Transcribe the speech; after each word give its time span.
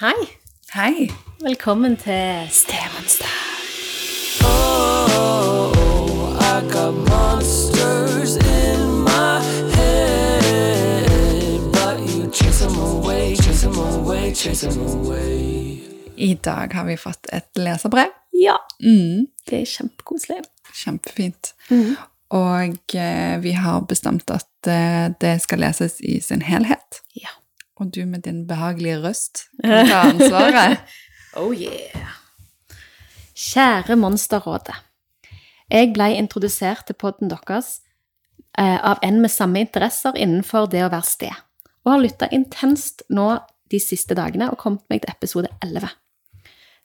Hei. 0.00 0.14
Hei. 0.74 1.08
Velkommen 1.42 1.96
til 1.96 2.48
Stemonster. 2.50 3.26
Oh, 4.44 6.36
I 6.40 6.60
got 6.72 6.94
monsters 7.08 8.36
in 8.36 8.80
my 9.04 9.40
head, 9.76 11.60
but 11.72 11.98
you 12.10 12.30
chase 12.32 12.64
them 12.64 12.76
away, 12.78 13.34
chase 13.36 13.62
them 13.66 13.78
away, 13.78 14.34
chase 14.34 14.68
them 14.70 14.80
away. 14.86 15.80
I 16.16 16.34
dag 16.44 16.72
har 16.74 16.84
vi 16.84 16.96
fått 16.96 17.26
et 17.32 17.48
leserbrev. 17.58 18.10
Ja, 18.32 18.56
Mm, 18.80 19.26
det 19.50 19.60
er 19.60 19.64
kjempekoselig. 19.66 20.42
kjempefint. 20.84 21.54
Og 22.30 22.94
eh, 22.94 23.38
vi 23.42 23.52
har 23.52 23.80
bestemt 23.80 24.30
at 24.30 24.66
eh, 24.66 25.08
det 25.20 25.40
skal 25.42 25.58
leses 25.58 26.00
i 26.00 26.20
sin 26.20 26.42
helhet. 26.42 27.00
Ja. 27.16 27.28
Og 27.78 27.92
du 27.94 28.02
med 28.06 28.26
din 28.26 28.46
behagelige 28.46 28.98
røst 29.04 29.46
kan 29.62 29.86
ta 29.86 30.00
ansvaret. 30.10 30.96
Oh 31.38 31.52
yeah. 31.54 32.16
Kjære 33.38 33.96
Monsterrådet. 33.96 34.74
Jeg 35.70 35.92
ble 35.94 36.08
introdusert 36.16 36.86
til 36.88 36.96
podden 36.98 37.30
deres 37.30 37.80
eh, 38.58 38.78
av 38.80 38.98
en 39.04 39.20
med 39.22 39.30
samme 39.30 39.60
interesser 39.62 40.16
innenfor 40.16 40.66
det 40.72 40.82
å 40.86 40.90
være 40.90 41.06
sted, 41.06 41.42
og 41.84 41.92
har 41.92 42.02
lytta 42.02 42.30
intenst 42.34 43.04
nå 43.12 43.28
de 43.68 43.80
siste 43.82 44.16
dagene 44.16 44.48
og 44.50 44.58
kommet 44.58 44.86
meg 44.90 45.04
til 45.04 45.12
episode 45.12 45.52
11. 45.62 45.92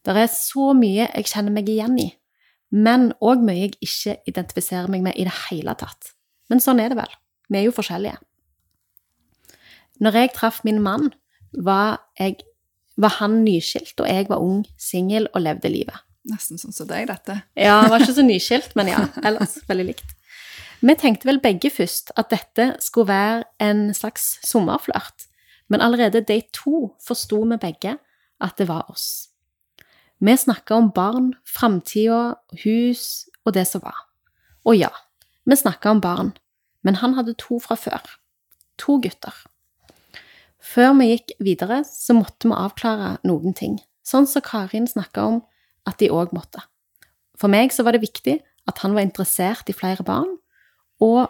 Det 0.04 0.18
er 0.20 0.30
så 0.30 0.74
mye 0.76 1.08
jeg 1.08 1.32
kjenner 1.32 1.56
meg 1.56 1.72
igjen 1.72 1.96
i, 2.04 2.10
men 2.76 3.14
òg 3.24 3.42
mye 3.48 3.70
jeg 3.70 3.78
ikke 3.88 4.18
identifiserer 4.30 4.92
meg 4.92 5.08
med 5.08 5.18
i 5.18 5.26
det 5.26 5.36
hele 5.48 5.74
tatt. 5.80 6.12
Men 6.52 6.62
sånn 6.62 6.84
er 6.84 6.92
det 6.92 7.00
vel. 7.00 7.18
Vi 7.50 7.62
er 7.62 7.70
jo 7.70 7.76
forskjellige. 7.76 8.20
Når 10.04 10.18
jeg 10.20 10.34
traff 10.36 10.64
min 10.68 10.82
mann, 10.84 11.12
var, 11.54 12.02
jeg, 12.20 12.42
var 13.00 13.20
han 13.22 13.44
nyskilt, 13.46 13.96
og 14.02 14.10
jeg 14.10 14.28
var 14.30 14.42
ung, 14.44 14.64
singel 14.80 15.30
og 15.34 15.46
levde 15.46 15.72
livet. 15.72 16.02
Nesten 16.28 16.60
sånn 16.60 16.76
som 16.76 16.88
deg, 16.90 17.08
dette. 17.10 17.38
Ja, 17.60 17.82
han 17.84 17.92
var 17.92 18.04
ikke 18.04 18.16
så 18.18 18.26
nyskilt, 18.26 18.76
men 18.80 18.92
ja, 18.92 19.06
ellers 19.28 19.58
veldig 19.70 19.88
likt. 19.92 20.16
Vi 20.84 20.96
tenkte 21.00 21.30
vel 21.30 21.40
begge 21.44 21.72
først 21.72 22.12
at 22.20 22.32
dette 22.34 22.74
skulle 22.84 23.08
være 23.08 23.44
en 23.64 23.86
slags 23.96 24.42
sommerflørt, 24.44 25.30
men 25.72 25.84
allerede 25.84 26.24
de 26.28 26.42
to 26.56 26.90
forsto 27.04 27.40
vi 27.54 27.60
begge 27.62 27.96
at 28.44 28.58
det 28.60 28.68
var 28.68 28.90
oss. 28.92 29.30
Vi 30.24 30.36
snakka 30.38 30.76
om 30.76 30.92
barn, 30.96 31.34
framtida, 31.48 32.36
hus 32.66 33.30
og 33.46 33.56
det 33.56 33.66
som 33.68 33.84
var. 33.84 34.06
Og 34.68 34.76
ja, 34.80 34.92
vi 35.48 35.56
snakka 35.60 35.96
om 35.96 36.04
barn, 36.04 36.34
men 36.84 37.00
han 37.00 37.16
hadde 37.16 37.36
to 37.40 37.60
fra 37.64 37.76
før. 37.80 38.04
To 38.84 39.00
gutter. 39.04 39.36
Før 40.64 40.94
vi 41.00 41.10
gikk 41.12 41.34
videre, 41.44 41.82
så 41.84 42.16
måtte 42.16 42.48
vi 42.48 42.56
avklare 42.56 43.18
noen 43.28 43.56
ting, 43.58 43.78
sånn 44.06 44.28
som 44.30 44.44
Karin 44.46 44.88
snakka 44.88 45.26
om 45.28 45.42
at 45.90 46.00
de 46.00 46.12
òg 46.14 46.32
måtte. 46.36 46.64
For 47.40 47.52
meg 47.52 47.74
så 47.76 47.84
var 47.84 47.96
det 47.96 48.06
viktig 48.06 48.38
at 48.70 48.80
han 48.84 48.96
var 48.96 49.04
interessert 49.04 49.68
i 49.68 49.76
flere 49.76 50.06
barn, 50.08 50.38
og 51.04 51.26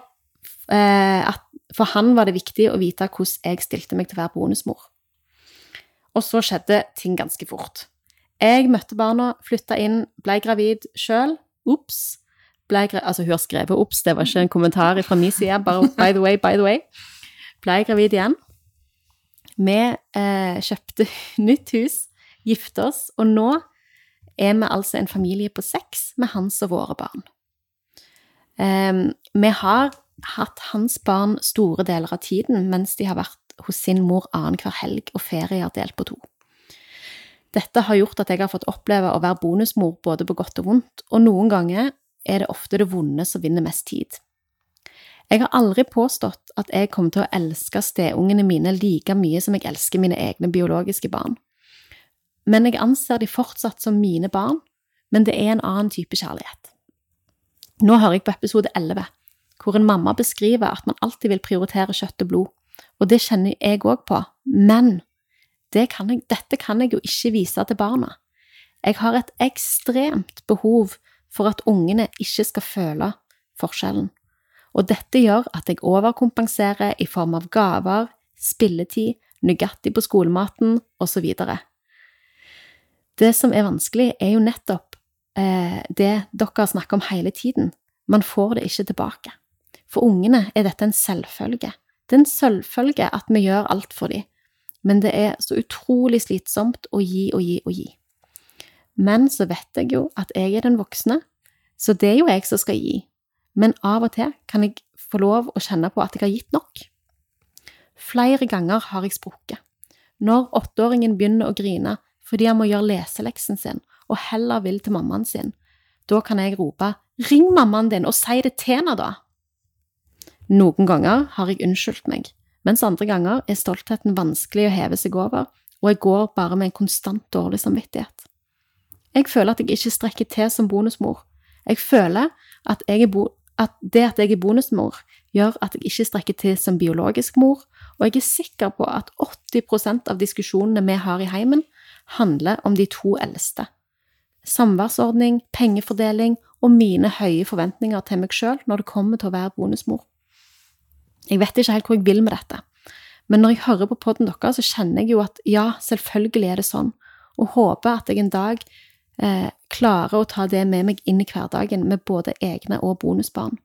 eh, 0.69 1.23
at 1.25 1.41
for 1.73 1.89
han 1.95 2.11
var 2.13 2.29
det 2.29 2.35
viktig 2.37 2.67
å 2.69 2.77
vite 2.77 3.07
hvordan 3.09 3.49
jeg 3.49 3.65
stilte 3.65 3.97
meg 3.97 4.09
til 4.09 4.19
å 4.19 4.23
være 4.23 4.35
bonusmor. 4.35 4.89
Og 6.13 6.21
så 6.21 6.43
skjedde 6.45 6.83
ting 6.99 7.17
ganske 7.17 7.47
fort. 7.49 7.87
Jeg 8.41 8.69
møtte 8.69 8.97
barna, 8.99 9.31
flytta 9.47 9.79
inn, 9.81 10.03
ble 10.21 10.37
gravid 10.43 10.85
sjøl. 10.93 11.37
Ops. 11.65 12.19
Altså, 12.73 13.23
hun 13.23 13.35
har 13.35 13.41
skrevet 13.41 13.71
'ops', 13.71 14.03
det 14.03 14.15
var 14.15 14.25
ikke 14.25 14.41
en 14.41 14.49
kommentar 14.49 15.01
fra 15.01 15.15
min 15.15 15.31
side, 15.31 15.63
bare 15.63 15.89
'by 15.97 16.11
the 16.13 16.21
way, 16.21 16.37
by 16.37 16.53
the 16.57 16.63
way'. 16.63 16.81
Ble 17.61 17.83
gravid 17.85 18.13
igjen. 18.13 18.35
Vi 19.57 19.79
eh, 19.93 20.57
kjøpte 20.63 21.07
nytt 21.47 21.73
hus, 21.75 21.97
gifte 22.47 22.89
oss, 22.89 23.07
og 23.17 23.29
nå 23.29 23.51
er 24.37 24.55
vi 24.57 24.69
altså 24.69 24.97
en 24.97 25.09
familie 25.09 25.53
på 25.53 25.61
seks 25.61 26.13
med 26.17 26.33
hans 26.33 26.61
og 26.65 26.73
våre 26.73 26.97
barn. 26.97 27.25
Em, 28.61 29.13
vi 29.33 29.49
har 29.49 29.93
hatt 30.35 30.61
hans 30.71 30.99
barn 31.01 31.37
store 31.41 31.85
deler 31.85 32.11
av 32.13 32.21
tiden 32.25 32.69
mens 32.69 32.95
de 32.97 33.07
har 33.09 33.17
vært 33.17 33.39
hos 33.65 33.77
sin 33.77 34.01
mor 34.05 34.27
annenhver 34.33 34.73
helg 34.81 35.09
og 35.13 35.21
ferier 35.21 35.73
delt 35.75 35.95
på 35.97 36.07
to. 36.13 36.17
Dette 37.53 37.83
har 37.85 37.99
gjort 37.99 38.23
at 38.23 38.31
jeg 38.33 38.41
har 38.41 38.49
fått 38.49 38.65
oppleve 38.69 39.11
å 39.13 39.21
være 39.21 39.41
bonusmor 39.43 39.99
både 40.05 40.25
på 40.25 40.35
godt 40.37 40.61
og 40.63 40.69
vondt, 40.69 41.03
og 41.13 41.21
noen 41.21 41.51
ganger 41.51 41.91
er 42.25 42.41
det 42.41 42.49
ofte 42.49 42.79
det 42.81 42.89
vonde 42.89 43.25
som 43.29 43.43
vinner 43.43 43.65
mest 43.65 43.85
tid. 43.91 44.17
Jeg 45.33 45.41
har 45.41 45.49
aldri 45.57 45.81
påstått 45.89 46.51
at 46.61 46.67
jeg 46.69 46.91
kommer 46.93 47.09
til 47.09 47.23
å 47.23 47.31
elske 47.33 47.81
steungene 47.81 48.43
mine 48.45 48.75
like 48.75 49.15
mye 49.17 49.39
som 49.41 49.55
jeg 49.57 49.65
elsker 49.65 49.97
mine 49.97 50.19
egne 50.21 50.51
biologiske 50.53 51.09
barn. 51.09 51.39
Men 52.45 52.67
jeg 52.69 52.77
anser 52.77 53.17
de 53.17 53.25
fortsatt 53.25 53.81
som 53.81 53.97
mine 53.97 54.29
barn, 54.29 54.59
men 55.09 55.25
det 55.25 55.33
er 55.33 55.55
en 55.55 55.65
annen 55.65 55.89
type 55.89 56.19
kjærlighet. 56.21 56.69
Nå 57.81 57.97
hører 57.97 58.19
jeg 58.19 58.27
på 58.27 58.35
episode 58.35 58.69
11, 58.77 59.09
hvor 59.63 59.79
en 59.79 59.89
mamma 59.89 60.13
beskriver 60.13 60.69
at 60.69 60.85
man 60.85 61.01
alltid 61.01 61.33
vil 61.33 61.41
prioritere 61.41 61.97
kjøtt 61.97 62.27
og 62.27 62.29
blod, 62.29 62.53
og 63.01 63.09
det 63.09 63.23
kjenner 63.25 63.57
jeg 63.57 63.81
òg 63.81 64.05
på, 64.05 64.21
men 64.45 64.99
det 65.73 65.89
kan 65.97 66.13
jeg, 66.13 66.27
dette 66.29 66.61
kan 66.61 66.85
jeg 66.85 66.93
jo 66.93 67.01
ikke 67.01 67.33
vise 67.33 67.65
til 67.65 67.79
barna. 67.79 68.19
Jeg 68.85 69.01
har 69.01 69.17
et 69.17 69.33
ekstremt 69.41 70.45
behov 70.45 70.99
for 71.33 71.49
at 71.49 71.65
ungene 71.65 72.11
ikke 72.21 72.45
skal 72.45 72.69
føle 72.69 73.15
forskjellen, 73.57 74.11
og 74.73 74.87
dette 74.89 75.21
gjør 75.21 75.45
at 75.53 75.69
jeg 75.69 75.83
overkompenserer 75.85 76.95
i 77.01 77.07
form 77.09 77.37
av 77.37 77.49
gaver, 77.53 78.09
spilletid, 78.39 79.19
Nugatti 79.43 79.91
på 79.91 79.99
skolematen 79.99 80.77
osv. 81.03 81.25
Det 83.19 83.31
som 83.35 83.51
er 83.51 83.65
vanskelig, 83.67 84.13
er 84.23 84.33
jo 84.37 84.43
nettopp 84.43 84.95
eh, 85.35 85.81
det 85.91 86.13
dere 86.31 86.67
snakker 86.67 86.95
om 86.95 87.03
hele 87.09 87.33
tiden. 87.35 87.73
Man 88.07 88.23
får 88.23 88.55
det 88.55 88.69
ikke 88.69 88.85
tilbake. 88.93 89.33
For 89.91 90.07
ungene 90.07 90.47
er 90.55 90.63
dette 90.63 90.87
en 90.87 90.95
selvfølge. 90.95 91.73
Det 92.07 92.15
er 92.15 92.21
en 92.23 92.29
selvfølge 92.29 93.09
at 93.13 93.27
vi 93.29 93.43
gjør 93.45 93.67
alt 93.71 93.93
for 93.93 94.11
dem, 94.11 94.23
men 94.83 95.03
det 95.03 95.11
er 95.15 95.35
så 95.39 95.59
utrolig 95.59 96.23
slitsomt 96.23 96.87
å 96.91 96.99
gi 97.03 97.29
og 97.35 97.43
gi 97.43 97.59
og 97.65 97.75
gi. 97.75 97.87
Men 98.95 99.29
så 99.31 99.47
vet 99.49 99.79
jeg 99.79 99.93
jo 99.93 100.07
at 100.19 100.31
jeg 100.35 100.55
er 100.55 100.65
den 100.65 100.79
voksne, 100.79 101.21
så 101.79 101.93
det 101.93 102.09
er 102.09 102.19
jo 102.19 102.27
jeg 102.29 102.45
som 102.47 102.59
skal 102.61 102.79
gi. 102.79 102.99
Men 103.53 103.75
av 103.85 104.05
og 104.07 104.15
til 104.15 104.33
kan 104.49 104.65
jeg 104.65 104.81
få 104.97 105.21
lov 105.21 105.51
å 105.53 105.61
kjenne 105.61 105.91
på 105.93 106.01
at 106.01 106.15
jeg 106.15 106.25
har 106.25 106.33
gitt 106.33 106.55
nok. 106.55 106.85
Flere 107.95 108.47
ganger 108.49 108.81
har 108.89 109.05
jeg 109.05 109.17
sprukket. 109.17 109.61
Når 110.23 110.49
åtteåringen 110.55 111.17
begynner 111.19 111.51
å 111.51 111.57
grine 111.57 111.97
fordi 112.23 112.47
han 112.47 112.57
må 112.57 112.69
gjøre 112.69 112.89
leseleksen 112.89 113.59
sin 113.59 113.81
og 114.09 114.19
heller 114.29 114.63
vil 114.63 114.79
til 114.83 114.95
mammaen 114.95 115.25
sin, 115.25 115.53
da 116.09 116.19
kan 116.21 116.39
jeg 116.39 116.57
rope 116.59 116.95
'ring 117.19 117.53
mammaen 117.53 117.89
din 117.89 118.05
og 118.05 118.13
si 118.13 118.41
det 118.41 118.57
til 118.57 118.75
henne, 118.75 118.95
da'. 118.95 119.15
Noen 120.49 120.85
ganger 120.85 121.27
har 121.31 121.47
jeg 121.47 121.61
unnskyldt 121.63 122.07
meg, 122.07 122.33
mens 122.65 122.83
andre 122.83 123.05
ganger 123.05 123.41
er 123.47 123.55
stoltheten 123.55 124.15
vanskelig 124.17 124.67
å 124.67 124.75
heve 124.75 124.97
seg 124.97 125.15
over, 125.15 125.47
og 125.81 125.89
jeg 125.89 125.99
går 125.99 126.33
bare 126.35 126.55
med 126.55 126.65
en 126.65 126.71
konstant 126.71 127.23
dårlig 127.31 127.59
samvittighet. 127.59 128.27
Jeg 129.15 129.27
føler 129.27 129.51
at 129.51 129.59
jeg 129.59 129.69
ikke 129.69 129.91
strekker 129.91 130.25
til 130.25 130.49
som 130.49 130.67
bonusmor. 130.67 131.23
Jeg 131.67 131.77
føler 131.77 132.29
at, 132.65 132.83
jeg 132.87 133.11
bo 133.11 133.27
at 133.59 133.75
det 133.81 134.03
at 134.07 134.19
jeg 134.19 134.31
er 134.31 134.41
bonusmor, 134.41 134.97
gjør 135.33 135.57
at 135.61 135.75
jeg 135.75 135.85
ikke 135.89 136.05
strekker 136.05 136.37
til 136.39 136.57
som 136.57 136.77
biologisk 136.77 137.37
mor, 137.37 137.63
og 137.99 138.07
jeg 138.07 138.17
er 138.17 138.25
sikker 138.25 138.73
på 138.77 138.87
at 138.89 139.11
80% 139.21 140.09
av 140.09 140.19
diskusjonene 140.21 140.83
vi 140.85 140.97
har 140.97 141.21
i 141.21 141.29
heimen, 141.29 141.63
handler 142.17 142.61
om 142.63 142.75
de 142.75 142.85
to 142.85 143.15
eldste. 143.21 143.67
Samværsordning, 144.43 145.41
pengefordeling 145.53 146.37
og 146.61 146.71
mine 146.71 147.09
høye 147.19 147.45
forventninger 147.45 148.01
til 148.07 148.19
meg 148.23 148.33
sjøl 148.35 148.59
når 148.67 148.81
det 148.81 148.89
kommer 148.89 149.19
til 149.19 149.31
å 149.31 149.35
være 149.37 149.55
bonusmor. 149.55 150.03
Jeg 151.29 151.39
vet 151.39 151.57
ikke 151.57 151.77
helt 151.77 151.87
hvor 151.87 151.99
jeg 151.99 152.05
vil 152.05 152.23
med 152.23 152.35
dette, 152.35 152.59
men 153.31 153.39
når 153.39 153.53
jeg 153.53 153.65
hører 153.67 153.87
på 153.87 153.99
podden 154.09 154.27
deres, 154.27 154.59
så 154.59 154.65
kjenner 154.65 155.03
jeg 155.03 155.13
jo 155.13 155.21
at 155.23 155.39
ja, 155.47 155.71
selvfølgelig 155.79 156.49
er 156.49 156.59
det 156.59 156.67
sånn, 156.67 156.91
og 157.39 157.55
håper 157.55 158.01
at 158.01 158.11
jeg 158.11 158.19
en 158.19 158.33
dag 158.33 158.65
eh, 159.21 159.49
klarer 159.73 160.21
å 160.21 160.29
ta 160.29 160.47
det 160.47 160.63
med 160.69 160.87
meg 160.89 161.01
inn 161.05 161.21
i 161.21 161.27
hverdagen 161.27 161.87
med 161.89 162.03
både 162.07 162.35
egne 162.41 162.79
og 162.81 162.99
bonusbarn. 163.03 163.57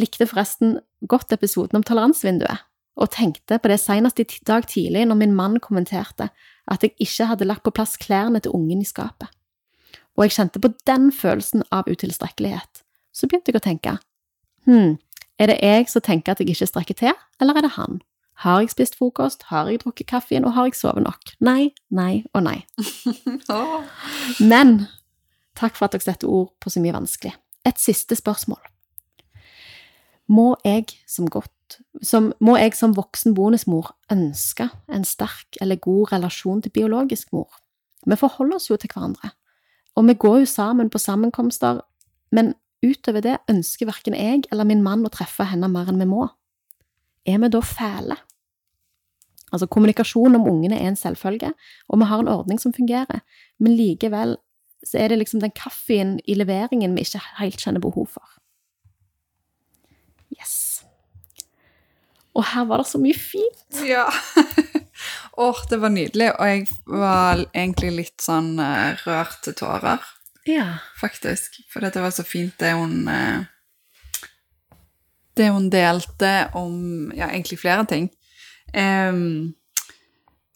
Likte 0.00 0.26
forresten 0.28 0.78
godt 1.08 1.32
episoden 1.32 1.80
om 1.80 1.84
toleransevinduet, 1.86 2.66
og 3.00 3.12
tenkte 3.14 3.58
på 3.60 3.70
det 3.70 3.78
senest 3.80 4.20
i 4.20 4.26
dag 4.46 4.66
tidlig 4.68 5.06
når 5.08 5.18
min 5.20 5.36
mann 5.36 5.60
kommenterte 5.62 6.28
at 6.70 6.84
jeg 6.84 6.96
ikke 7.00 7.28
hadde 7.30 7.48
lagt 7.48 7.64
på 7.64 7.72
plass 7.74 7.96
klærne 8.00 8.42
til 8.42 8.54
ungen 8.56 8.82
i 8.82 8.88
skapet. 8.88 9.28
Og 10.18 10.26
jeg 10.26 10.36
kjente 10.36 10.60
på 10.60 10.72
den 10.88 11.08
følelsen 11.14 11.64
av 11.72 11.88
utilstrekkelighet. 11.88 12.82
Så 13.14 13.26
begynte 13.26 13.52
jeg 13.52 13.60
å 13.60 13.64
tenke, 13.64 13.96
hm, 14.66 14.98
er 15.40 15.48
det 15.48 15.58
jeg 15.62 15.88
som 15.88 16.04
tenker 16.04 16.34
at 16.34 16.42
jeg 16.42 16.52
ikke 16.52 16.68
strekker 16.68 16.98
til, 16.98 17.14
eller 17.40 17.56
er 17.56 17.66
det 17.66 17.76
han? 17.78 18.00
Har 18.40 18.62
jeg 18.62 18.70
spist 18.72 18.96
frokost, 18.96 19.42
har 19.50 19.68
jeg 19.68 19.82
drukket 19.82 20.08
kaffen, 20.08 20.46
og 20.48 20.54
har 20.56 20.70
jeg 20.70 20.78
sovet 20.78 21.04
nok? 21.04 21.34
Nei, 21.44 21.74
nei 21.92 22.24
og 22.32 22.46
nei. 22.46 22.62
Men 24.52 24.86
takk 25.58 25.76
for 25.76 25.88
at 25.88 25.96
dere 25.96 26.06
setter 26.06 26.30
ord 26.30 26.54
på 26.60 26.72
så 26.72 26.80
mye 26.80 26.96
vanskelig. 26.96 27.34
Et 27.68 27.80
siste 27.80 28.16
spørsmål. 28.16 28.62
Må 30.30 30.54
jeg 30.64 30.86
som 31.10 31.28
godt 31.28 31.52
som, 32.02 32.32
må 32.40 32.56
jeg 32.58 32.74
som 32.74 32.94
voksen 32.96 33.34
bonusmor 33.36 33.92
ønske 34.10 34.70
en 34.90 35.04
sterk 35.06 35.58
eller 35.62 35.78
god 35.82 36.14
relasjon 36.14 36.62
til 36.64 36.72
biologisk 36.74 37.32
mor. 37.36 37.50
Vi 38.06 38.16
forholder 38.18 38.56
oss 38.56 38.70
jo 38.70 38.78
til 38.80 38.90
hverandre, 38.92 39.30
og 39.94 40.08
vi 40.08 40.16
går 40.18 40.40
jo 40.42 40.48
sammen 40.50 40.90
på 40.90 40.98
sammenkomster, 40.98 41.82
men 42.32 42.54
utover 42.82 43.22
det 43.22 43.36
ønsker 43.50 43.90
verken 43.90 44.16
jeg 44.16 44.48
eller 44.50 44.66
min 44.66 44.82
mann 44.82 45.04
å 45.06 45.12
treffe 45.12 45.46
henne 45.50 45.68
mer 45.68 45.92
enn 45.92 46.00
vi 46.00 46.08
må. 46.08 46.26
Er 47.28 47.38
vi 47.42 47.52
da 47.52 47.60
fæle? 47.60 48.16
Altså, 49.52 49.66
kommunikasjon 49.66 50.34
om 50.38 50.46
ungene 50.46 50.78
er 50.78 50.88
en 50.92 50.96
selvfølge, 50.96 51.52
og 51.88 51.98
vi 51.98 52.06
har 52.10 52.22
en 52.22 52.28
ordning 52.30 52.60
som 52.62 52.72
fungerer, 52.72 53.20
men 53.58 53.76
likevel 53.76 54.36
så 54.86 54.96
er 55.02 55.08
det 55.12 55.18
liksom 55.20 55.40
den 55.42 55.52
kaffen 55.52 56.14
i 56.24 56.34
leveringen 56.38 56.94
vi 56.96 57.02
ikke 57.04 57.20
helt 57.40 57.60
kjenner 57.60 57.82
behov 57.84 58.06
for. 58.14 58.24
Yes. 60.38 60.84
Og 62.34 62.46
her 62.52 62.64
var 62.70 62.80
det 62.80 62.86
så 62.88 63.00
mye 63.02 63.16
fint. 63.18 63.80
Ja. 63.84 64.06
Åh, 65.40 65.60
det 65.70 65.78
var 65.82 65.92
nydelig, 65.92 66.30
og 66.36 66.46
jeg 66.48 66.66
var 66.86 67.42
egentlig 67.50 67.90
litt 67.96 68.22
sånn 68.24 68.54
eh, 68.62 68.96
rørt 69.06 69.40
til 69.44 69.56
tårer, 69.58 70.00
Ja. 70.48 70.78
faktisk. 71.00 71.60
For 71.72 71.84
det 71.84 71.96
var 72.00 72.12
så 72.14 72.24
fint 72.26 72.56
det 72.60 72.72
hun 72.76 73.08
eh, 73.08 73.42
Det 75.36 75.48
hun 75.52 75.68
delte 75.72 76.50
om 76.58 77.12
ja, 77.16 77.28
egentlig 77.30 77.60
flere 77.62 77.84
ting. 77.88 78.08
Um, 78.74 79.54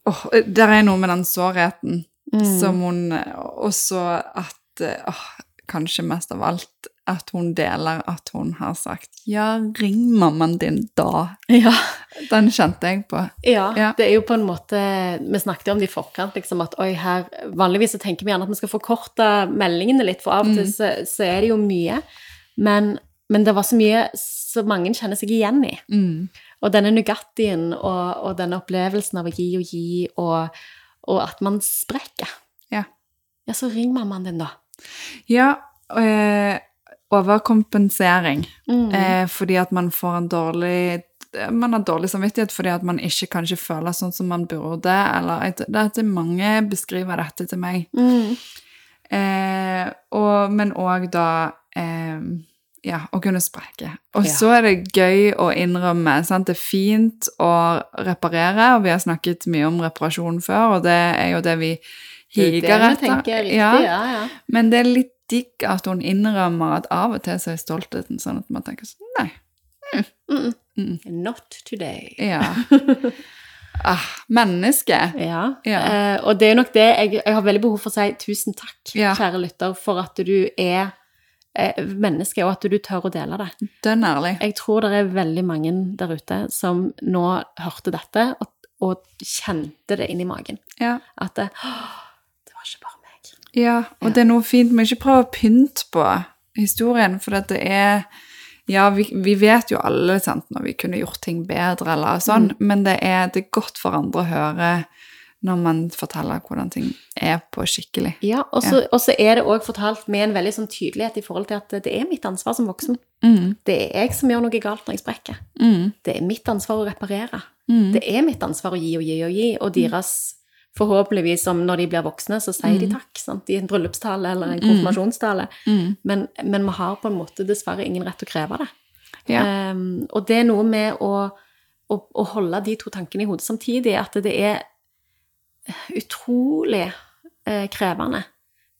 oh, 0.06 0.24
der 0.46 0.68
er 0.78 0.82
noe 0.86 0.98
med 0.98 1.08
den 1.14 1.24
sårheten 1.24 2.04
Mm. 2.34 2.58
som 2.60 2.80
hun 2.80 3.12
Og 3.12 3.70
så 3.76 4.00
at 4.34 4.80
oh, 5.06 5.24
Kanskje 5.68 6.02
mest 6.02 6.32
av 6.32 6.42
alt 6.42 6.88
at 7.06 7.30
hun 7.32 7.52
deler 7.54 8.00
at 8.08 8.30
hun 8.32 8.54
har 8.58 8.74
sagt 8.74 9.10
'ja, 9.26 9.60
ring 9.80 10.10
mammaen 10.18 10.58
din 10.58 10.88
da'. 10.96 11.28
Ja. 11.48 11.72
Den 12.30 12.48
kjente 12.50 12.82
jeg 12.86 13.08
på. 13.08 13.30
Ja, 13.44 13.72
Ja. 13.76 13.92
det 13.96 14.06
er 14.08 14.14
jo 14.14 14.20
på 14.22 14.34
en 14.34 14.46
måte 14.46 15.18
Vi 15.20 15.38
snakket 15.38 15.66
jo 15.66 15.72
om 15.72 15.78
det 15.78 15.88
i 15.90 15.92
forkant, 15.92 16.34
liksom 16.34 16.60
at 16.62 16.74
oi, 16.78 16.92
her 16.94 17.24
Vanligvis 17.52 17.92
så 17.92 17.98
tenker 17.98 18.24
vi 18.24 18.32
gjerne 18.32 18.42
at 18.42 18.48
vi 18.48 18.54
skal 18.54 18.68
forkorte 18.68 19.48
meldingene 19.52 20.04
litt, 20.04 20.22
for 20.22 20.32
av 20.32 20.48
og 20.48 20.54
til 20.54 20.66
så, 20.66 21.04
så 21.06 21.24
er 21.24 21.40
det 21.40 21.48
jo 21.50 21.56
mye. 21.56 22.02
Men, 22.58 22.98
men 23.30 23.44
det 23.44 23.54
var 23.54 23.62
så 23.62 23.76
mye 23.76 24.08
så 24.14 24.62
mange 24.66 24.94
kjenner 24.94 25.16
seg 25.16 25.30
igjen 25.30 25.64
i. 25.64 25.78
Mm. 25.92 26.28
Og 26.64 26.72
denne 26.72 26.94
Nugattien 26.94 27.72
og, 27.76 28.24
og 28.24 28.36
denne 28.38 28.58
opplevelsen 28.62 29.20
av 29.20 29.28
å 29.28 29.34
gi 29.34 29.48
og 29.58 29.68
gi, 29.68 29.86
og, 30.20 30.62
og 31.12 31.20
at 31.20 31.42
man 31.44 31.60
sprekker. 31.64 32.30
Ja. 32.72 32.86
Ja, 33.44 33.56
så 33.56 33.68
ring 33.72 33.92
mammaen 33.92 34.24
din, 34.24 34.40
da. 34.40 34.54
Ja, 35.28 35.50
øh, 35.92 36.54
overkompensering. 37.14 38.46
Mm. 38.70 38.94
Eh, 38.94 39.26
fordi 39.28 39.58
at 39.60 39.70
man 39.70 39.90
får 39.90 40.16
en 40.16 40.28
dårlig 40.28 41.02
Man 41.50 41.72
har 41.72 41.82
dårlig 41.82 42.10
samvittighet 42.10 42.52
fordi 42.54 42.68
at 42.70 42.82
man 42.86 43.00
ikke 43.02 43.26
kanskje 43.26 43.56
føler 43.58 43.90
sånn 43.90 44.12
som 44.14 44.28
man 44.30 44.44
burde. 44.46 44.92
Eller 44.94 45.50
det 45.58 45.66
er 45.66 45.88
at 45.88 45.98
mange 46.06 46.60
beskriver 46.70 47.18
dette 47.18 47.48
til 47.50 47.58
meg. 47.58 47.88
Mm. 47.90 48.36
Eh, 49.18 49.88
og, 50.14 50.54
men 50.54 50.70
òg 50.78 51.08
da 51.10 51.26
eh, 51.74 52.22
ja, 52.84 53.00
å 53.16 53.20
kunne 53.24 53.40
sprekke. 53.40 53.94
Og 54.18 54.26
så 54.28 54.50
er 54.58 54.66
det 54.66 54.74
gøy 54.94 55.30
å 55.40 55.48
innrømme. 55.56 56.18
Sant? 56.28 56.50
Det 56.50 56.56
er 56.56 56.60
fint 56.60 57.28
å 57.42 57.52
reparere, 58.04 58.74
og 58.76 58.84
vi 58.84 58.92
har 58.92 59.00
snakket 59.02 59.48
mye 59.50 59.70
om 59.70 59.80
reparasjon 59.84 60.42
før, 60.44 60.78
og 60.78 60.84
det 60.84 60.98
er 61.16 61.32
jo 61.32 61.40
det 61.44 61.56
vi 61.62 61.72
er 61.78 61.94
higer 62.34 62.88
etter. 62.90 63.48
Ja. 63.52 63.72
ja. 63.82 64.26
Men 64.46 64.70
det 64.72 64.82
er 64.82 64.90
litt 64.90 65.12
digg 65.30 65.64
at 65.66 65.86
hun 65.88 66.02
innrømmer 66.04 66.80
at 66.80 66.90
av 66.92 67.16
og 67.16 67.24
til 67.24 67.38
så 67.40 67.54
er 67.54 67.60
stoltheten 67.60 68.20
sånn 68.20 68.42
at 68.42 68.52
man 68.52 68.64
tenker 68.66 68.88
sånn 68.88 69.12
Nei. 69.14 69.30
Mm. 70.28 70.52
Mm. 70.76 71.22
Not 71.22 71.60
today. 71.64 72.10
Ja. 72.18 72.42
ah, 73.92 74.08
menneske. 74.26 74.98
Ja, 75.20 75.44
Ja. 75.64 75.80
Eh, 75.86 76.16
og 76.26 76.40
det 76.40 76.50
er 76.50 76.58
nok 76.58 76.74
det 76.74 76.88
jeg, 76.88 77.20
jeg 77.20 77.36
har 77.36 77.46
veldig 77.46 77.62
behov 77.62 77.78
for 77.84 77.92
å 77.92 77.96
si 77.96 78.10
tusen 78.20 78.56
takk, 78.58 78.80
kjære 78.90 79.40
lytter, 79.40 79.76
for 79.78 80.02
at 80.02 80.18
du 80.18 80.36
er 80.58 80.92
menneske, 81.54 82.42
og 82.44 82.56
at 82.56 82.66
du 82.66 82.76
tør 82.82 83.08
å 83.08 83.12
dele 83.14 83.38
det. 83.38 83.68
Dønn 83.86 84.04
ærlig. 84.06 84.34
Jeg 84.42 84.56
tror 84.58 84.84
det 84.84 84.98
er 84.98 85.14
veldig 85.14 85.44
mange 85.46 85.72
der 86.00 86.14
ute 86.16 86.40
som 86.54 86.88
nå 87.02 87.24
hørte 87.62 87.94
dette 87.94 88.26
og, 88.42 88.50
og 88.82 89.04
kjente 89.22 89.98
det 90.00 90.10
inni 90.10 90.26
magen. 90.28 90.58
Ja. 90.82 90.98
At 91.14 91.36
det, 91.38 91.50
det 91.54 92.56
var 92.56 92.66
ikke 92.66 92.86
bare 92.88 93.00
meg. 93.04 93.32
ja. 93.54 93.78
Og 94.02 94.14
det 94.14 94.24
er 94.24 94.30
noe 94.32 94.42
fint 94.46 94.74
med 94.74 94.90
ikke 94.90 95.04
prøve 95.06 95.26
å 95.26 95.32
pynte 95.34 95.86
på 95.94 96.06
historien, 96.58 97.18
for 97.22 97.38
at 97.40 97.50
det 97.54 97.62
er 97.62 98.06
Ja, 98.66 98.86
vi, 98.88 99.04
vi 99.12 99.34
vet 99.36 99.68
jo 99.68 99.76
alle 99.84 100.14
sant, 100.24 100.46
når 100.48 100.62
vi 100.64 100.72
kunne 100.80 100.96
gjort 100.96 101.20
ting 101.20 101.42
bedre 101.44 101.90
eller 101.92 102.22
sånn, 102.24 102.54
men 102.64 102.86
det 102.86 102.94
er, 103.04 103.26
det 103.28 103.42
er 103.42 103.50
godt 103.52 103.76
for 103.76 103.92
andre 103.92 104.22
å 104.22 104.30
høre 104.30 104.68
når 105.44 105.58
man 105.60 105.80
forteller 105.92 106.40
hvordan 106.44 106.70
ting 106.72 106.86
er 107.20 107.42
på 107.52 107.66
skikkelig. 107.68 108.14
Ja, 108.24 108.46
og 108.50 108.64
så 108.64 108.80
ja. 108.80 109.16
er 109.20 109.38
det 109.38 109.44
òg 109.44 109.64
fortalt 109.66 110.06
med 110.12 110.28
en 110.28 110.36
veldig 110.36 110.54
sånn 110.56 110.70
tydelighet 110.72 111.18
i 111.20 111.24
forhold 111.24 111.50
til 111.50 111.60
at 111.60 111.74
det 111.84 111.92
er 111.92 112.06
mitt 112.08 112.24
ansvar 112.28 112.56
som 112.56 112.70
voksen. 112.70 112.96
Mm. 113.24 113.50
Det 113.68 113.76
er 113.90 114.06
jeg 114.06 114.14
som 114.16 114.32
gjør 114.32 114.46
noe 114.46 114.62
galt 114.64 114.86
når 114.86 114.96
jeg 114.96 115.04
sprekker. 115.04 115.42
Mm. 115.60 115.92
Det 116.04 116.16
er 116.16 116.24
mitt 116.24 116.48
ansvar 116.48 116.80
å 116.80 116.86
reparere. 116.88 117.42
Mm. 117.68 117.92
Det 117.96 118.02
er 118.08 118.24
mitt 118.24 118.42
ansvar 118.44 118.76
å 118.76 118.80
gi 118.80 118.96
og 118.96 119.04
gi 119.04 119.20
og 119.26 119.36
gi, 119.36 119.50
og 119.60 119.76
deres 119.76 120.14
Forhåpentligvis, 120.74 121.46
om 121.46 121.60
når 121.62 121.84
de 121.84 121.84
blir 121.86 122.02
voksne, 122.02 122.40
så 122.42 122.50
sier 122.50 122.80
de 122.82 122.88
takk 122.90 123.20
sant? 123.20 123.46
i 123.46 123.60
en 123.60 123.68
bryllupstale 123.70 124.32
eller 124.34 124.56
en 124.56 124.62
konfirmasjonstale. 124.62 125.44
Mm. 125.70 125.92
Men, 126.02 126.24
men 126.42 126.64
vi 126.66 126.74
har 126.80 126.96
på 126.98 127.12
en 127.12 127.14
måte 127.14 127.46
dessverre 127.46 127.86
ingen 127.86 128.02
rett 128.02 128.18
til 128.18 128.26
å 128.26 128.32
kreve 128.32 128.58
det. 128.58 128.66
Ja. 129.30 129.44
Um, 129.70 130.02
og 130.10 130.26
det 130.26 130.40
er 130.40 130.48
noe 130.48 130.64
med 130.66 130.98
å, 130.98 131.12
å, 131.30 131.94
å 131.94 132.24
holde 132.32 132.60
de 132.66 132.74
to 132.80 132.90
tankene 132.90 133.22
i 133.22 133.28
hodet 133.30 133.46
samtidig, 133.46 133.94
at 134.00 134.18
det 134.26 134.34
er 134.34 134.64
utrolig 135.96 136.86
eh, 137.46 137.66
krevende, 137.72 138.24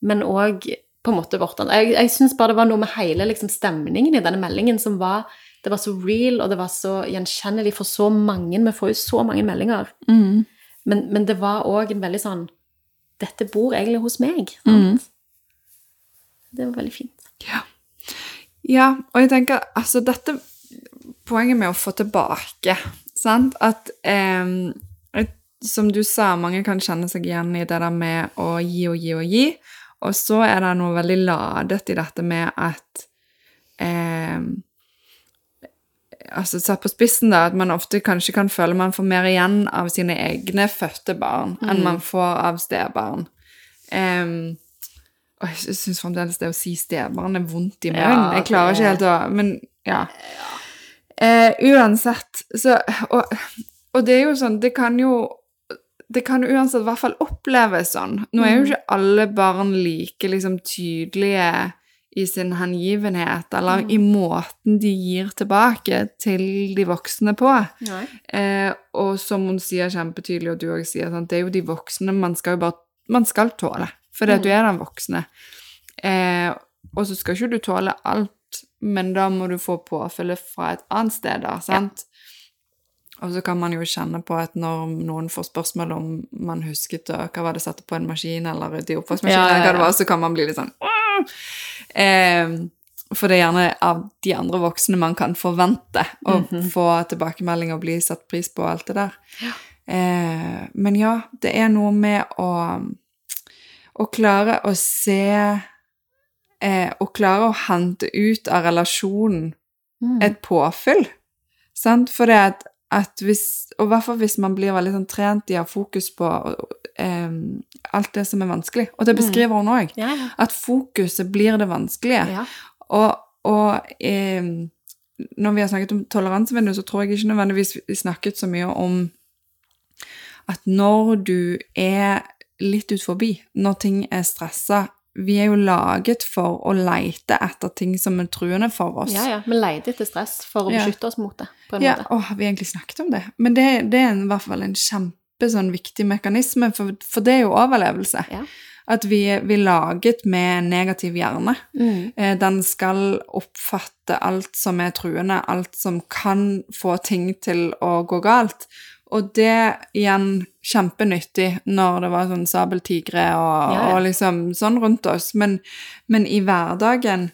men 0.05 0.23
òg 0.23 0.67
på 1.05 1.13
en 1.13 1.17
måte 1.19 1.37
vårt 1.37 1.59
Jeg, 1.69 1.91
jeg 1.93 2.09
syns 2.09 2.33
bare 2.37 2.53
det 2.53 2.57
var 2.57 2.65
noe 2.69 2.81
med 2.81 2.89
hele 2.95 3.27
liksom, 3.29 3.49
stemningen 3.49 4.15
i 4.17 4.21
denne 4.25 4.39
meldingen 4.41 4.79
som 4.81 4.97
var 4.97 5.27
Det 5.63 5.69
var 5.69 5.77
så 5.77 5.93
real, 6.01 6.39
og 6.41 6.49
det 6.49 6.57
var 6.57 6.69
så 6.69 7.03
gjenkjennelig 7.09 7.73
for 7.73 7.85
så 7.89 8.09
mange. 8.13 8.57
Vi 8.61 8.71
får 8.73 8.89
jo 8.91 8.97
så 8.99 9.23
mange 9.25 9.41
meldinger. 9.45 9.87
Mm. 10.07 10.45
Men, 10.85 10.99
men 11.13 11.25
det 11.25 11.39
var 11.41 11.65
òg 11.65 11.91
en 11.93 12.01
veldig 12.03 12.21
sånn 12.21 12.43
Dette 13.21 13.47
bor 13.49 13.73
egentlig 13.73 14.01
hos 14.03 14.19
meg. 14.21 14.51
Sant? 14.65 15.07
Det 16.51 16.67
var 16.67 16.75
veldig 16.77 16.93
fint. 16.93 17.29
Ja. 17.45 17.61
ja, 18.63 18.89
og 19.13 19.21
jeg 19.21 19.29
tenker 19.33 19.65
altså 19.75 20.01
dette 20.05 20.37
Poenget 21.25 21.57
med 21.57 21.71
å 21.71 21.77
få 21.77 21.91
tilbake, 21.97 22.75
sant, 23.17 23.55
at 23.61 23.89
et- 24.05 24.73
Som 25.65 25.89
du 25.91 26.03
sa, 26.05 26.35
mange 26.37 26.61
kan 26.65 26.81
kjenne 26.83 27.09
seg 27.09 27.25
igjen 27.25 27.55
i 27.57 27.65
det 27.65 27.79
der 27.81 27.91
med 27.93 28.37
å 28.41 28.55
gi 28.61 28.85
og 28.91 29.01
gi 29.01 29.15
og 29.17 29.25
gi. 29.25 29.45
Og 30.05 30.13
så 30.15 30.43
er 30.45 30.61
det 30.61 30.75
noe 30.77 30.93
veldig 30.97 31.17
ladet 31.25 31.89
i 31.89 31.97
dette 31.97 32.25
med 32.25 32.51
at 32.53 33.05
eh, 33.81 34.41
altså 36.35 36.59
Satt 36.61 36.83
på 36.83 36.91
spissen, 36.91 37.31
da, 37.33 37.45
at 37.49 37.55
man 37.57 37.73
ofte 37.73 38.01
kanskje 38.03 38.35
kan 38.35 38.51
føle 38.51 38.77
man 38.77 38.93
får 38.93 39.07
mer 39.07 39.27
igjen 39.29 39.63
av 39.73 39.89
sine 39.93 40.17
egne 40.27 40.67
fødte 40.71 41.15
barn 41.19 41.55
enn 41.65 41.83
man 41.85 42.01
får 42.03 42.43
av 42.49 42.59
stebarn. 42.61 43.25
Eh, 43.89 44.53
og 45.41 45.51
jeg 45.51 45.77
syns 45.77 46.01
fremdeles 46.01 46.39
det 46.41 46.51
å 46.51 46.55
si 46.55 46.75
stebarn 46.79 47.39
er 47.39 47.47
vondt 47.47 47.87
i 47.87 47.93
munnen. 47.93 48.27
Ja, 48.29 48.35
jeg 48.37 48.47
klarer 48.49 48.75
ikke 48.75 48.91
helt 48.93 49.05
å 49.05 49.15
Men 49.35 49.55
ja. 49.85 50.05
Eh, 51.15 51.51
uansett, 51.71 52.43
så 52.57 52.75
og, 53.09 53.35
og 53.95 54.01
det 54.03 54.17
er 54.17 54.25
jo 54.25 54.33
sånn 54.35 54.57
Det 54.59 54.73
kan 54.75 54.97
jo 54.99 55.13
det 56.09 56.21
kan 56.27 56.43
uansett 56.45 56.83
i 56.83 56.85
hvert 56.87 57.01
fall 57.01 57.15
oppleves 57.23 57.95
sånn. 57.95 58.19
Nå 58.33 58.43
er 58.45 58.53
jo 58.55 58.67
ikke 58.67 58.83
alle 58.95 59.25
barn 59.33 59.73
like 59.73 60.29
liksom 60.29 60.59
tydelige 60.65 61.73
i 62.15 62.23
sin 62.27 62.53
hengivenhet, 62.55 63.53
eller 63.53 63.81
i 63.91 63.97
måten 63.99 64.77
de 64.79 64.87
gir 64.87 65.33
tilbake 65.35 65.97
til 66.21 66.45
de 66.77 66.85
voksne 66.87 67.33
på. 67.35 67.51
Eh, 68.31 68.71
og 68.95 69.17
som 69.19 69.43
hun 69.49 69.59
sier 69.59 69.91
kjempetydelig, 69.91 70.53
og 70.53 70.61
du 70.61 70.69
også 70.69 70.93
sier, 70.93 71.11
sant, 71.11 71.27
det 71.29 71.41
er 71.41 71.43
jo 71.43 71.51
de 71.51 71.65
voksne 71.67 72.15
man 72.15 72.37
skal 72.39 72.55
jo 72.55 72.61
bare 72.63 72.79
man 73.11 73.27
skal 73.27 73.51
tåle, 73.59 73.89
fordi 74.15 74.31
at 74.37 74.45
du 74.45 74.49
er 74.49 74.63
den 74.65 74.79
voksne. 74.79 75.25
Eh, 76.01 76.55
og 76.95 77.03
så 77.05 77.17
skal 77.19 77.35
ikke 77.35 77.51
du 77.51 77.59
tåle 77.67 77.93
alt, 78.07 78.61
men 78.79 79.11
da 79.13 79.27
må 79.29 79.49
du 79.51 79.57
få 79.59 79.81
påfyllet 79.83 80.39
fra 80.39 80.71
et 80.77 80.85
annet 80.95 81.13
sted, 81.13 81.43
da, 81.43 81.59
sant? 81.59 82.05
Og 83.25 83.33
så 83.33 83.41
kan 83.45 83.57
man 83.59 83.73
jo 83.73 83.81
kjenne 83.87 84.21
på 84.25 84.35
at 84.37 84.53
når 84.59 84.85
noen 85.07 85.27
får 85.33 85.47
spørsmål 85.49 85.91
om 85.95 86.07
man 86.45 86.61
husket 86.67 87.09
hva 87.09 87.43
var 87.45 87.57
det 87.57 87.63
satte 87.65 87.83
på 87.87 87.97
en 87.97 88.05
maskin, 88.09 88.45
eller 88.51 88.77
i 88.83 88.97
oppvaskmaskinen, 88.99 89.33
Ja, 89.33 89.49
ja, 89.49 89.57
ja. 89.57 89.65
hva 89.65 89.73
det 89.73 89.83
var, 89.83 89.93
så 89.97 90.05
kan 90.05 90.19
man 90.21 90.33
bli 90.37 90.45
litt 90.49 90.57
sånn 90.59 90.71
eh, 91.95 92.55
For 93.15 93.29
det 93.29 93.37
er 93.37 93.43
gjerne 93.45 93.65
av 93.85 94.03
de 94.25 94.33
andre 94.35 94.59
voksne 94.63 94.97
man 94.99 95.15
kan 95.17 95.35
forvente 95.39 96.03
å 96.27 96.39
få 96.73 96.85
tilbakemelding 97.11 97.73
og 97.75 97.83
bli 97.85 97.99
satt 98.03 98.25
pris 98.31 98.49
på 98.51 98.63
og 98.65 98.71
alt 98.73 98.87
det 98.89 98.95
der. 98.97 99.17
Eh, 99.87 100.61
men 100.73 100.95
ja, 100.97 101.19
det 101.41 101.53
er 101.55 101.69
noe 101.69 101.91
med 101.95 102.25
å 102.41 102.51
å 103.95 104.05
klare 104.11 104.57
å 104.67 104.73
se 104.75 105.21
eh, 106.59 106.89
Å 106.99 107.05
klare 107.15 107.45
å 107.47 107.53
hente 107.69 108.09
ut 108.11 108.49
av 108.51 108.65
relasjonen 108.67 109.53
Mm. 110.03 110.17
et 110.21 110.41
påfyll. 110.43 111.05
Sant? 111.73 112.09
For 112.11 112.27
det 112.27 112.35
at, 112.35 112.65
at 112.95 113.21
hvis 113.23 113.73
Og 113.77 113.89
i 113.89 113.91
hvert 113.91 114.05
fall 114.05 114.19
hvis 114.21 114.37
man 114.39 114.53
blir 114.55 114.71
veldig 114.75 114.93
sånn 114.93 115.07
trent 115.09 115.51
i 115.51 115.57
å 115.57 115.65
ha 115.65 115.67
fokus 115.67 116.07
på 116.15 116.29
um, 116.31 117.39
alt 117.97 118.13
det 118.15 118.23
som 118.29 118.43
er 118.43 118.47
vanskelig. 118.47 118.85
Og 118.95 119.09
det 119.09 119.17
beskriver 119.17 119.59
hun 119.59 119.71
òg. 119.71 119.91
Ja, 119.99 120.13
ja. 120.15 120.29
At 120.39 120.55
fokuset 120.55 121.27
blir 121.33 121.59
det 121.59 121.67
vanskelige. 121.67 122.23
ja. 122.31 122.45
Og, 122.95 123.17
og 123.49 123.91
um, 123.99 124.49
når 125.37 125.51
vi 125.55 125.61
har 125.63 125.69
snakket 125.71 125.91
om 125.91 126.05
toleransevindu, 126.11 126.73
så 126.73 126.85
tror 126.85 127.03
jeg 127.03 127.17
ikke 127.17 127.31
nødvendigvis 127.33 127.77
vi 127.87 127.95
snakket 127.95 128.39
så 128.39 128.47
mye 128.51 128.67
om 128.71 128.97
at 130.51 130.61
når 130.69 131.15
du 131.25 131.57
er 131.75 132.21
litt 132.61 132.91
ut 132.91 133.03
forbi, 133.03 133.31
når 133.55 133.79
ting 133.81 134.03
er 134.11 134.23
stressa 134.27 134.85
Vi 135.15 135.37
er 135.39 135.45
jo 135.47 135.55
laget 135.55 136.23
for 136.27 136.59
å 136.67 136.73
leite 136.75 137.37
etter 137.41 137.69
ting 137.75 137.93
som 137.97 138.19
er 138.19 138.27
truende 138.27 138.67
for 138.73 138.97
oss. 139.05 139.13
ja, 139.15 139.25
ja. 139.29 139.41
Vi 139.45 139.55
leter 139.55 139.93
etter 139.93 140.05
stress 140.05 140.41
for 140.45 140.67
å 140.67 140.71
Ja. 140.73 140.83
beskytte 140.85 141.07
oss 141.07 141.17
mot 141.17 141.37
det, 141.37 141.47
på 141.69 141.77
en 141.77 141.81
Ja, 141.81 141.95
måte. 141.95 142.09
å, 142.11 142.19
har 142.21 142.35
vi 142.35 142.45
egentlig 142.45 142.67
snakket 142.73 142.99
om 142.99 143.11
det? 143.11 143.23
Men 143.37 143.53
det, 143.53 143.89
det 143.89 143.99
er 143.99 144.09
en, 144.11 144.23
i 144.25 144.27
hvert 144.27 144.41
fall 144.41 144.61
en 144.63 144.73
kjempe 144.75 145.49
sånn 145.51 145.71
mekanisme, 146.07 146.73
for, 146.75 146.91
for 147.03 147.21
det 147.21 147.33
er 147.33 147.41
jo 147.45 147.51
overlevelse. 147.55 148.25
Ja. 148.31 148.43
At 148.87 149.03
vi, 149.09 149.23
vi 149.41 149.53
er 149.55 149.63
laget 149.65 150.25
med 150.25 150.57
en 150.59 150.69
negativ 150.69 151.15
hjerne. 151.17 151.55
Mm. 151.73 152.13
Eh, 152.15 152.35
Den 152.37 152.61
skal 152.63 153.19
oppfatte 153.33 154.19
alt 154.21 154.55
som 154.55 154.79
er 154.79 154.91
truende, 154.91 155.39
alt 155.47 155.73
som 155.75 156.01
kan 156.01 156.63
få 156.73 156.97
ting 157.03 157.33
til 157.41 157.73
å 157.81 158.03
gå 158.05 158.19
galt. 158.21 158.67
Og 159.15 159.31
det 159.37 159.55
igjen 159.95 160.45
kjempenyttig 160.65 161.49
når 161.69 162.05
det 162.05 162.11
var 162.13 162.29
sånn 162.31 162.45
sabeltigre 162.49 163.25
og, 163.39 163.73
Ja, 163.75 163.79
ja. 163.79 163.87
og 163.95 164.03
liksom 164.07 164.43
sånn 164.57 164.79
rundt 164.83 165.07
oss. 165.11 165.31
Men, 165.37 165.59
men 166.11 166.27
i 166.27 166.41
hverdagen 166.45 167.29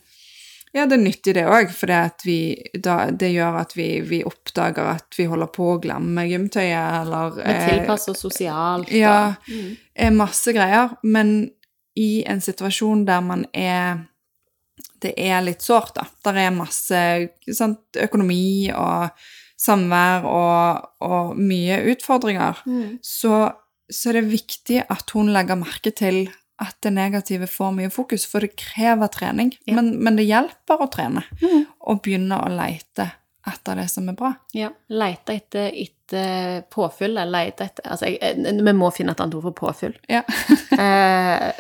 ja, 0.72 0.86
det 0.88 0.96
er 0.96 1.02
nyttig 1.04 1.34
det 1.36 1.42
òg, 1.52 1.72
for 1.76 1.92
det, 1.92 1.98
gjør 3.34 3.58
at 3.60 3.74
vi, 3.76 3.88
vi 4.08 4.22
oppdager 4.24 4.88
at 4.94 5.18
vi 5.20 5.26
holder 5.28 5.50
på 5.52 5.66
å 5.74 5.80
glemme 5.84 6.24
gymtøyet, 6.30 7.02
eller 7.02 7.34
Vi 7.42 7.44
eh, 7.44 7.66
tilpasser 7.74 8.14
oss 8.14 8.22
sosialt. 8.24 8.92
Ja, 8.96 9.34
Mm. 9.52 9.74
er 9.96 10.14
masse 10.16 10.54
greier, 10.56 10.94
men 11.04 11.50
i 12.00 12.24
en 12.24 12.40
situasjon 12.40 13.04
der 13.06 13.20
man 13.22 13.46
er 13.54 14.06
Det 15.02 15.12
er 15.18 15.42
litt 15.42 15.62
sårt, 15.66 15.96
da. 15.98 16.06
Der 16.24 16.38
er 16.38 16.52
masse 16.56 17.00
sant, 17.52 17.80
økonomi 17.98 18.70
og 18.72 19.10
samvær 19.62 20.24
og, 20.25 20.86
og 21.06 21.36
mye 21.38 21.77
utfordringer. 21.94 22.62
Mm. 22.65 23.00
Så, 23.06 23.51
så 23.91 24.10
er 24.10 24.20
det 24.22 24.32
viktig 24.32 24.84
at 24.89 25.13
hun 25.13 25.30
legger 25.36 25.60
merke 25.62 25.91
til 25.94 26.24
at 26.62 26.75
det 26.86 26.91
negative 26.94 27.48
får 27.50 27.72
mye 27.74 27.89
fokus, 27.94 28.25
for 28.30 28.44
det 28.46 28.51
krever 28.60 29.10
trening. 29.13 29.50
Ja. 29.65 29.75
Men, 29.80 29.96
men 30.06 30.18
det 30.20 30.27
hjelper 30.30 30.82
å 30.86 30.89
trene 30.94 31.24
Mm. 31.41 31.63
og 31.89 32.01
begynne 32.06 32.38
å 32.38 32.50
leite 32.53 33.08
etter 33.50 33.80
det 33.82 33.88
som 33.89 34.06
er 34.12 34.13
bra. 34.13 34.30
Ja. 34.53 34.68
Leite 34.94 35.34
etter, 35.34 35.72
etter 35.74 36.62
påfyll. 36.70 37.15
eller 37.18 37.32
Leite 37.34 37.65
etter 37.65 37.88
Altså, 37.89 38.12
jeg, 38.13 38.38
vi 38.62 38.74
må 38.77 38.91
finne 38.94 39.15
et 39.15 39.24
annet 39.24 39.34
ord 39.39 39.48
for 39.50 39.58
påfyll. 39.63 39.96
Ja. 40.10 40.22
Eh, 40.82 41.51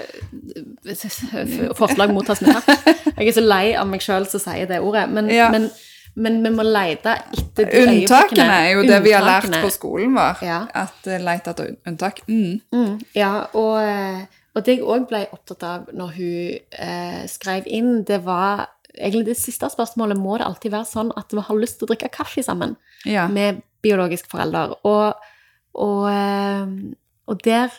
forslag 1.77 2.13
mottas 2.13 2.41
med 2.41 2.55
takk. 2.55 2.85
Jeg 3.17 3.27
er 3.27 3.35
så 3.35 3.43
lei 3.43 3.73
av 3.77 3.89
meg 3.89 4.01
sjøl 4.03 4.25
som 4.29 4.41
sier 4.43 4.69
det 4.69 4.79
ordet. 4.81 5.07
Men, 5.11 5.29
Ja. 5.33 5.49
men, 5.51 5.69
men 6.15 6.41
vi 6.43 6.49
må 6.49 6.63
lete 6.65 7.13
etter 7.37 7.65
de 7.69 7.81
Unntakene 7.85 8.43
øyeblikkene. 8.43 8.57
er 8.67 8.71
jo 8.73 8.81
det 8.89 8.99
vi 9.03 9.11
har 9.15 9.23
lært 9.23 9.61
på 9.63 9.69
skolen 9.71 10.13
vår. 10.15 10.41
Ja. 10.43 10.67
At 10.73 11.05
lete 11.05 11.53
etter 11.53 11.75
unntak. 11.87 12.21
Mm. 12.27 12.59
Mm, 12.73 12.99
ja, 13.15 13.47
og, 13.53 13.77
eh, 13.81 14.25
og 14.55 14.65
det 14.65 14.77
jeg 14.77 14.83
òg 14.85 15.07
ble 15.07 15.27
opptatt 15.31 15.63
av 15.63 15.87
når 15.93 16.09
hun 16.17 16.59
eh, 16.79 17.21
skrev 17.27 17.63
inn, 17.67 18.03
det 18.03 18.21
var 18.25 18.67
egentlig 18.97 19.25
det 19.31 19.37
siste 19.39 19.69
spørsmålet 19.71 20.17
må 20.19 20.37
det 20.37 20.45
alltid 20.49 20.71
være 20.73 20.85
sånn 20.89 21.13
at 21.15 21.31
vi 21.31 21.39
har 21.47 21.55
lyst 21.61 21.79
til 21.79 21.87
å 21.87 21.93
drikke 21.93 22.09
kaffe 22.11 22.43
sammen 22.43 22.75
Ja. 23.05 23.27
med 23.27 23.61
biologisk 23.81 24.27
forelder. 24.29 24.75
Og, 24.83 25.15
og, 25.73 26.09
eh, 26.11 26.67
og 27.27 27.41
der 27.43 27.69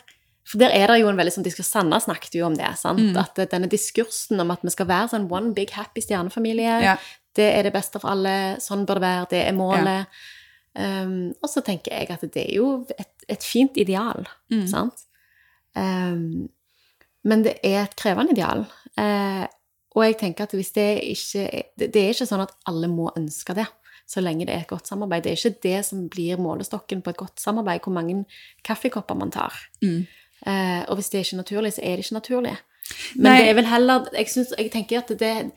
For 0.45 0.57
der 0.59 0.73
er 0.75 0.87
det 0.87 0.99
jo 0.99 1.07
en 1.07 1.15
veldig 1.15 1.31
sånn 1.37 1.43
diskurs 1.45 1.69
Sanna 1.71 1.99
snakket 2.03 2.33
jo 2.35 2.45
om 2.45 2.55
det. 2.57 2.67
sant? 2.77 2.99
Mm. 2.99 3.15
At 3.15 3.37
denne 3.49 3.69
diskursen 3.71 4.41
om 4.41 4.51
at 4.51 4.59
vi 4.61 4.69
skal 4.73 4.85
være 4.89 5.07
sånn 5.13 5.29
one 5.31 5.53
big 5.53 5.69
happy 5.71 6.01
stjernefamilie, 6.01 6.81
Ja. 6.83 6.97
Det 7.35 7.47
er 7.57 7.63
det 7.63 7.73
beste 7.73 7.99
for 7.99 8.09
alle, 8.13 8.33
sånn 8.61 8.85
bør 8.85 8.99
det 8.99 9.05
være, 9.07 9.25
det 9.31 9.41
er 9.47 9.55
målet. 9.57 10.05
Um, 10.75 11.33
og 11.41 11.49
så 11.49 11.61
tenker 11.65 11.93
jeg 11.93 12.09
at 12.09 12.21
det 12.33 12.47
er 12.47 12.55
jo 12.55 12.85
et, 12.99 13.09
et 13.29 13.43
fint 13.45 13.75
ideal, 13.77 14.25
Mm. 14.51 14.67
sant? 14.67 15.03
Um, 15.75 16.49
men 17.25 17.43
det 17.45 17.55
er 17.63 17.83
et 17.85 17.95
krevende 17.97 18.33
ideal. 18.35 18.65
Uh, 18.97 19.45
og 19.95 20.03
jeg 20.07 20.17
tenker 20.19 20.43
at 20.47 20.53
hvis 20.57 20.71
det 20.75 20.87
ikke 21.03 21.43
er- 21.45 21.69
det, 21.77 21.95
er 21.95 22.13
ikke 22.13 22.25
sånn 22.29 22.41
at 22.43 22.53
alle 22.67 22.87
må 22.89 23.11
ønske 23.17 23.53
det, 23.55 23.67
så 24.09 24.21
lenge 24.21 24.45
det 24.45 24.53
er 24.55 24.61
et 24.65 24.67
godt 24.67 24.87
samarbeid. 24.89 25.23
Det 25.23 25.31
er 25.31 25.37
ikke 25.49 25.61
det 25.63 25.85
som 25.85 26.07
blir 26.09 26.37
målestokken 26.37 27.01
på 27.01 27.09
et 27.13 27.17
godt 27.17 27.39
samarbeid, 27.39 27.81
hvor 27.85 27.93
mange 27.93 28.25
kaffekopper 28.63 29.15
man 29.15 29.31
tar. 29.31 29.53
Mm. 29.81 30.05
Uh, 30.45 30.83
og 30.89 30.95
hvis 30.97 31.09
det 31.09 31.19
er 31.19 31.23
ikke 31.23 31.37
naturlig, 31.43 31.73
så 31.73 31.81
er 31.83 31.95
det 31.95 32.05
ikke 32.05 32.19
naturlig. 32.19 32.57
Men 33.15 33.23
Nei. 33.31 33.37
det 33.41 33.49
er 33.49 33.53
vel 33.55 33.65
heller 33.71 34.09
Jeg, 34.11 34.27
synes, 34.29 34.49
jeg 34.57 34.71
tenker 34.71 34.97
at 34.99 35.07
det, 35.19 35.51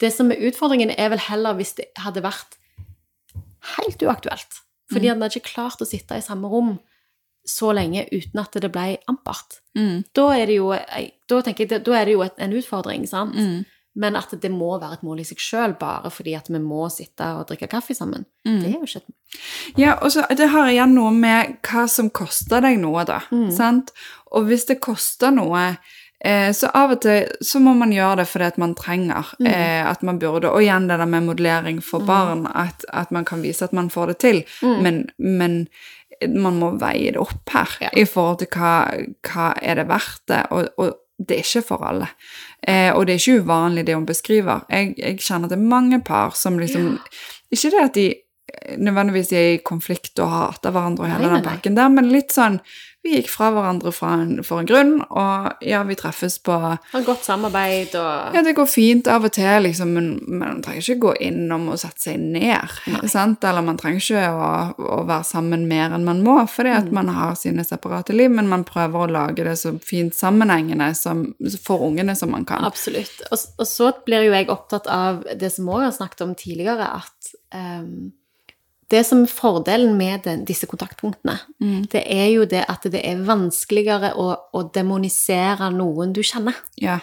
det 0.00 0.12
som 0.12 0.30
er 0.30 0.36
utfordringen, 0.50 0.90
er 0.98 1.08
vel 1.14 1.18
heller 1.18 1.54
hvis 1.54 1.74
det 1.78 1.86
hadde 1.98 2.22
vært 2.22 2.56
helt 3.76 4.02
uaktuelt. 4.02 4.60
Fordi 4.92 5.06
Mm. 5.06 5.08
han 5.12 5.22
hadde 5.22 5.40
ikke 5.40 5.54
klart 5.54 5.80
å 5.82 5.86
sitte 5.86 6.14
i 6.16 6.20
samme 6.22 6.48
rom 6.48 6.78
så 7.46 7.72
lenge 7.74 8.08
uten 8.12 8.40
at 8.40 8.52
det 8.52 8.70
ble 8.72 8.98
ampert. 9.08 9.60
Mm. 9.76 10.04
Da 10.14 10.30
er 10.32 10.46
det 10.46 10.56
jo, 10.56 10.70
da 11.28 11.40
tenker 11.42 11.68
jeg, 11.68 11.84
da 11.84 11.92
er 11.92 12.04
det 12.04 12.12
jo 12.14 12.22
en 12.22 12.52
utfordring, 12.52 13.06
sant? 13.08 13.34
Mm. 13.34 13.64
Men 13.98 14.14
at 14.16 14.28
det 14.40 14.50
må 14.50 14.78
være 14.78 14.92
et 14.94 15.02
mål 15.02 15.20
i 15.20 15.24
seg 15.24 15.38
sjøl, 15.38 15.78
bare 15.78 16.10
fordi 16.10 16.34
at 16.36 16.48
vi 16.48 16.58
må 16.58 16.90
sitte 16.92 17.24
og 17.38 17.46
drikke 17.48 17.68
kaffe 17.68 17.94
sammen, 17.96 18.26
Mm. 18.44 18.60
det 18.60 18.68
er 18.68 18.78
jo 18.78 18.82
ikke 18.84 18.96
et 18.96 19.76
Ja, 19.76 19.94
og 20.02 20.10
så 20.12 20.26
det 20.36 20.48
har 20.50 20.68
igjen 20.68 20.94
noe 20.94 21.10
med 21.10 21.62
hva 21.62 21.88
som 21.88 22.10
koster 22.10 22.60
deg 22.60 22.78
noe, 22.78 23.04
da. 23.04 23.20
Mm. 23.32 23.50
Sant? 23.50 23.90
Og 24.32 24.44
hvis 24.46 24.66
det 24.66 24.80
koster 24.80 25.30
noe, 25.32 25.78
eh, 26.26 26.50
så 26.52 26.70
av 26.74 26.96
og 26.96 27.00
til 27.04 27.30
så 27.44 27.60
må 27.62 27.74
man 27.78 27.94
gjøre 27.94 28.20
det 28.22 28.28
fordi 28.30 28.48
at 28.50 28.58
man 28.62 28.74
trenger. 28.78 29.32
Mm. 29.38 29.46
Eh, 29.50 29.82
at 29.90 30.02
man 30.06 30.18
burde. 30.22 30.50
Og 30.50 30.64
igjen 30.64 30.88
det 30.90 30.98
der 31.00 31.10
med 31.10 31.28
modellering 31.28 31.82
for 31.84 32.04
barn, 32.06 32.46
at, 32.54 32.84
at 32.92 33.14
man 33.14 33.24
kan 33.28 33.42
vise 33.44 33.64
at 33.64 33.72
man 33.76 33.90
får 33.90 34.12
det 34.12 34.18
til. 34.24 34.42
Mm. 34.62 34.82
Men, 34.82 35.02
men 35.18 35.58
man 36.32 36.60
må 36.60 36.70
veie 36.80 37.12
det 37.12 37.20
opp 37.20 37.50
her 37.52 37.76
Ja. 37.80 37.90
i 37.92 38.04
forhold 38.08 38.38
til 38.40 38.48
hva, 38.56 38.76
hva 39.28 39.50
er 39.62 39.80
det 39.80 39.88
verdt 39.90 40.22
det. 40.32 40.44
Og, 40.50 40.68
og 40.80 40.94
det 41.18 41.38
er 41.38 41.44
ikke 41.44 41.64
for 41.70 41.84
alle. 41.88 42.08
Eh, 42.66 42.90
og 42.92 43.06
det 43.06 43.14
er 43.14 43.22
ikke 43.22 43.42
uvanlig 43.44 43.86
det 43.86 43.94
hun 43.96 44.06
beskriver. 44.08 44.64
Jeg, 44.70 44.94
jeg 44.98 45.20
kjenner 45.24 45.48
til 45.52 45.58
mange 45.64 46.00
par 46.04 46.36
som 46.36 46.58
liksom 46.58 46.98
Ikke 47.52 47.70
det 47.70 47.82
at 47.84 47.94
de 47.94 48.06
eh, 48.10 48.76
nødvendigvis 48.76 49.32
er 49.32 49.52
i 49.54 49.62
konflikt 49.64 50.18
og 50.18 50.32
hater 50.32 50.74
hverandre 50.74 51.06
og 51.06 51.12
hele 51.12 51.30
den 51.36 51.44
pakken 51.46 51.76
der, 51.78 51.88
men 51.94 52.10
litt 52.10 52.34
sånn 52.34 52.58
Vi 53.06 53.12
gikk 53.14 53.28
fra 53.30 53.52
hverandre 53.54 53.92
fra 53.94 54.16
en, 54.18 54.40
for 54.42 54.58
en 54.64 54.66
grunn, 54.66 54.92
og 55.06 55.62
ja, 55.62 55.84
vi 55.86 55.94
treffes 55.98 56.40
på 56.42 56.56
Har 56.58 57.04
godt 57.06 57.22
samarbeid 57.28 57.94
og 58.00 58.34
Ja, 58.34 58.42
det 58.42 58.56
går 58.58 58.66
fint 58.66 59.06
av 59.12 59.28
og 59.28 59.32
til, 59.36 59.62
liksom, 59.68 59.92
men, 59.94 60.08
men 60.26 60.42
man 60.42 60.62
trenger 60.64 60.82
ikke 60.82 61.04
gå 61.06 61.12
innom 61.28 61.68
og 61.70 61.78
sette 61.78 62.08
seg 62.08 62.18
ned. 62.18 62.74
Sant? 63.12 63.46
Eller 63.46 63.62
man 63.62 63.78
trenger 63.78 64.02
ikke 64.02 64.24
å, 64.34 64.50
å 64.98 64.98
være 65.06 65.28
sammen 65.28 65.68
mer 65.70 65.94
enn 65.94 66.04
man 66.08 66.24
må, 66.26 66.40
fordi 66.50 66.74
at 66.74 66.86
Mm. 66.90 66.92
man 66.98 67.08
har 67.14 67.34
sine 67.38 67.64
separate 67.66 68.14
liv, 68.14 68.30
men 68.30 68.46
man 68.50 68.62
prøver 68.66 69.04
å 69.06 69.10
lage 69.10 69.44
det 69.46 69.56
så 69.58 69.72
fint 69.82 70.14
sammenhengende 70.14 70.90
som, 70.98 71.24
for 71.64 71.82
ungene 71.86 72.14
som 72.18 72.30
man 72.34 72.44
kan. 72.48 72.64
Absolutt. 72.66 73.22
Og, 73.30 73.38
og 73.58 73.66
så 73.66 73.92
blir 74.06 74.26
jo 74.26 74.34
jeg 74.36 74.50
opptatt 74.52 74.86
av 74.90 75.22
det 75.38 75.50
som 75.54 75.66
vi 75.70 75.80
har 75.84 75.94
snakket 75.96 76.22
om 76.26 76.34
tidligere, 76.38 76.86
at 77.00 77.32
ehm, 77.54 78.12
det 78.90 79.04
som 79.06 79.22
er 79.22 79.26
fordelen 79.26 79.96
med 79.98 80.22
den, 80.24 80.44
disse 80.44 80.66
kontaktpunktene, 80.66 81.38
Mm. 81.60 81.86
det 81.90 82.02
er 82.06 82.28
jo 82.30 82.44
det 82.44 82.64
at 82.68 82.82
det 82.82 83.00
er 83.04 83.16
vanskeligere 83.26 84.14
å, 84.14 84.36
å 84.54 84.62
demonisere 84.72 85.70
noen 85.74 86.12
du 86.12 86.20
kjenner. 86.22 86.54
Ja, 86.76 87.00